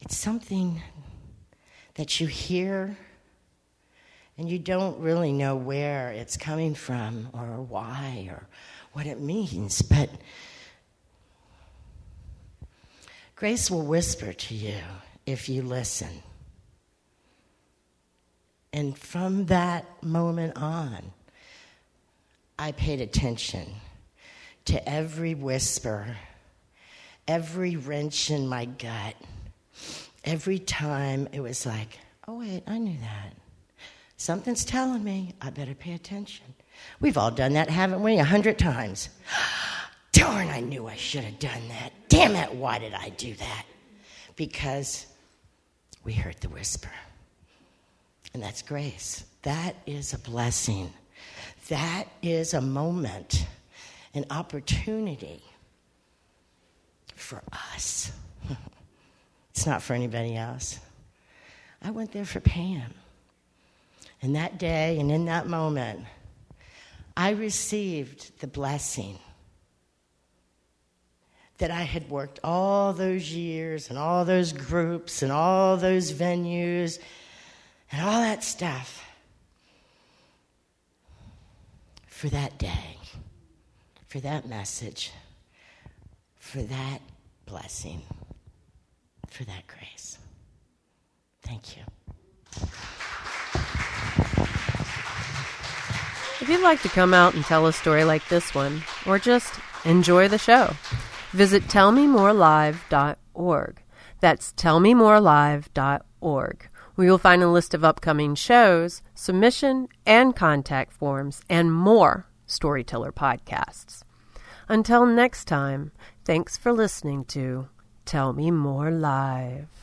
It's 0.00 0.16
something 0.16 0.82
that 1.94 2.18
you 2.18 2.26
hear 2.26 2.96
and 4.38 4.48
you 4.48 4.58
don't 4.58 5.00
really 5.00 5.32
know 5.32 5.56
where 5.56 6.10
it's 6.12 6.36
coming 6.36 6.74
from 6.74 7.28
or 7.32 7.60
why 7.60 8.28
or 8.30 8.46
what 8.92 9.06
it 9.06 9.20
means, 9.20 9.82
but 9.82 10.08
grace 13.34 13.68
will 13.68 13.84
whisper 13.84 14.32
to 14.32 14.54
you 14.54 14.78
if 15.26 15.48
you 15.48 15.62
listen. 15.62 16.22
And 18.72 18.96
from 18.96 19.46
that 19.46 19.84
moment 20.04 20.56
on, 20.56 21.12
I 22.58 22.72
paid 22.72 23.00
attention 23.00 23.66
to 24.66 24.88
every 24.88 25.34
whisper, 25.34 26.16
every 27.26 27.74
wrench 27.76 28.30
in 28.30 28.46
my 28.46 28.66
gut, 28.66 29.16
every 30.22 30.58
time 30.60 31.28
it 31.32 31.40
was 31.40 31.66
like, 31.66 31.98
oh, 32.28 32.38
wait, 32.38 32.62
I 32.66 32.78
knew 32.78 32.98
that. 33.00 33.47
Something's 34.18 34.64
telling 34.64 35.04
me 35.04 35.32
I 35.40 35.50
better 35.50 35.76
pay 35.76 35.94
attention. 35.94 36.44
We've 37.00 37.16
all 37.16 37.30
done 37.30 37.52
that, 37.52 37.70
haven't 37.70 38.02
we? 38.02 38.18
A 38.18 38.24
hundred 38.24 38.58
times. 38.58 39.08
Darn, 40.12 40.48
I 40.48 40.58
knew 40.58 40.88
I 40.88 40.96
should 40.96 41.22
have 41.22 41.38
done 41.38 41.68
that. 41.68 41.92
Damn 42.08 42.34
it, 42.34 42.52
why 42.52 42.80
did 42.80 42.94
I 42.94 43.10
do 43.10 43.32
that? 43.34 43.64
Because 44.34 45.06
we 46.02 46.12
heard 46.12 46.36
the 46.40 46.48
whisper. 46.48 46.90
And 48.34 48.42
that's 48.42 48.60
grace. 48.60 49.24
That 49.42 49.76
is 49.86 50.12
a 50.12 50.18
blessing. 50.18 50.92
That 51.68 52.06
is 52.20 52.54
a 52.54 52.60
moment, 52.60 53.46
an 54.14 54.24
opportunity 54.30 55.42
for 57.14 57.40
us. 57.52 58.10
it's 59.50 59.64
not 59.64 59.80
for 59.80 59.94
anybody 59.94 60.34
else. 60.34 60.80
I 61.80 61.92
went 61.92 62.10
there 62.10 62.24
for 62.24 62.40
Pam. 62.40 62.94
And 64.20 64.34
that 64.36 64.58
day 64.58 64.98
and 64.98 65.10
in 65.10 65.26
that 65.26 65.46
moment, 65.46 66.04
I 67.16 67.30
received 67.30 68.40
the 68.40 68.46
blessing 68.46 69.18
that 71.58 71.70
I 71.70 71.82
had 71.82 72.08
worked 72.08 72.38
all 72.44 72.92
those 72.92 73.32
years 73.32 73.90
and 73.90 73.98
all 73.98 74.24
those 74.24 74.52
groups 74.52 75.22
and 75.22 75.32
all 75.32 75.76
those 75.76 76.12
venues 76.12 76.98
and 77.90 78.02
all 78.02 78.20
that 78.20 78.44
stuff 78.44 79.04
for 82.06 82.28
that 82.28 82.58
day, 82.58 82.96
for 84.06 84.20
that 84.20 84.48
message, 84.48 85.12
for 86.38 86.62
that 86.62 87.00
blessing, 87.46 88.02
for 89.28 89.44
that 89.44 89.66
grace. 89.66 90.18
Thank 91.42 91.76
you. 91.76 91.82
If 96.40 96.48
you'd 96.48 96.62
like 96.62 96.82
to 96.82 96.88
come 96.88 97.12
out 97.12 97.34
and 97.34 97.44
tell 97.44 97.66
a 97.66 97.72
story 97.72 98.04
like 98.04 98.28
this 98.28 98.54
one, 98.54 98.84
or 99.06 99.18
just 99.18 99.58
enjoy 99.84 100.28
the 100.28 100.38
show, 100.38 100.76
visit 101.32 101.64
tellmemorelive.org. 101.64 103.82
That's 104.20 104.52
tellmemorelive.org, 104.52 106.68
where 106.94 107.06
you'll 107.06 107.18
find 107.18 107.42
a 107.42 107.50
list 107.50 107.74
of 107.74 107.84
upcoming 107.84 108.36
shows, 108.36 109.02
submission 109.16 109.88
and 110.06 110.36
contact 110.36 110.92
forms, 110.92 111.42
and 111.50 111.74
more 111.74 112.28
storyteller 112.46 113.10
podcasts. 113.10 114.04
Until 114.68 115.06
next 115.06 115.46
time, 115.46 115.90
thanks 116.24 116.56
for 116.56 116.72
listening 116.72 117.24
to 117.26 117.68
Tell 118.04 118.32
Me 118.32 118.52
More 118.52 118.92
Live. 118.92 119.77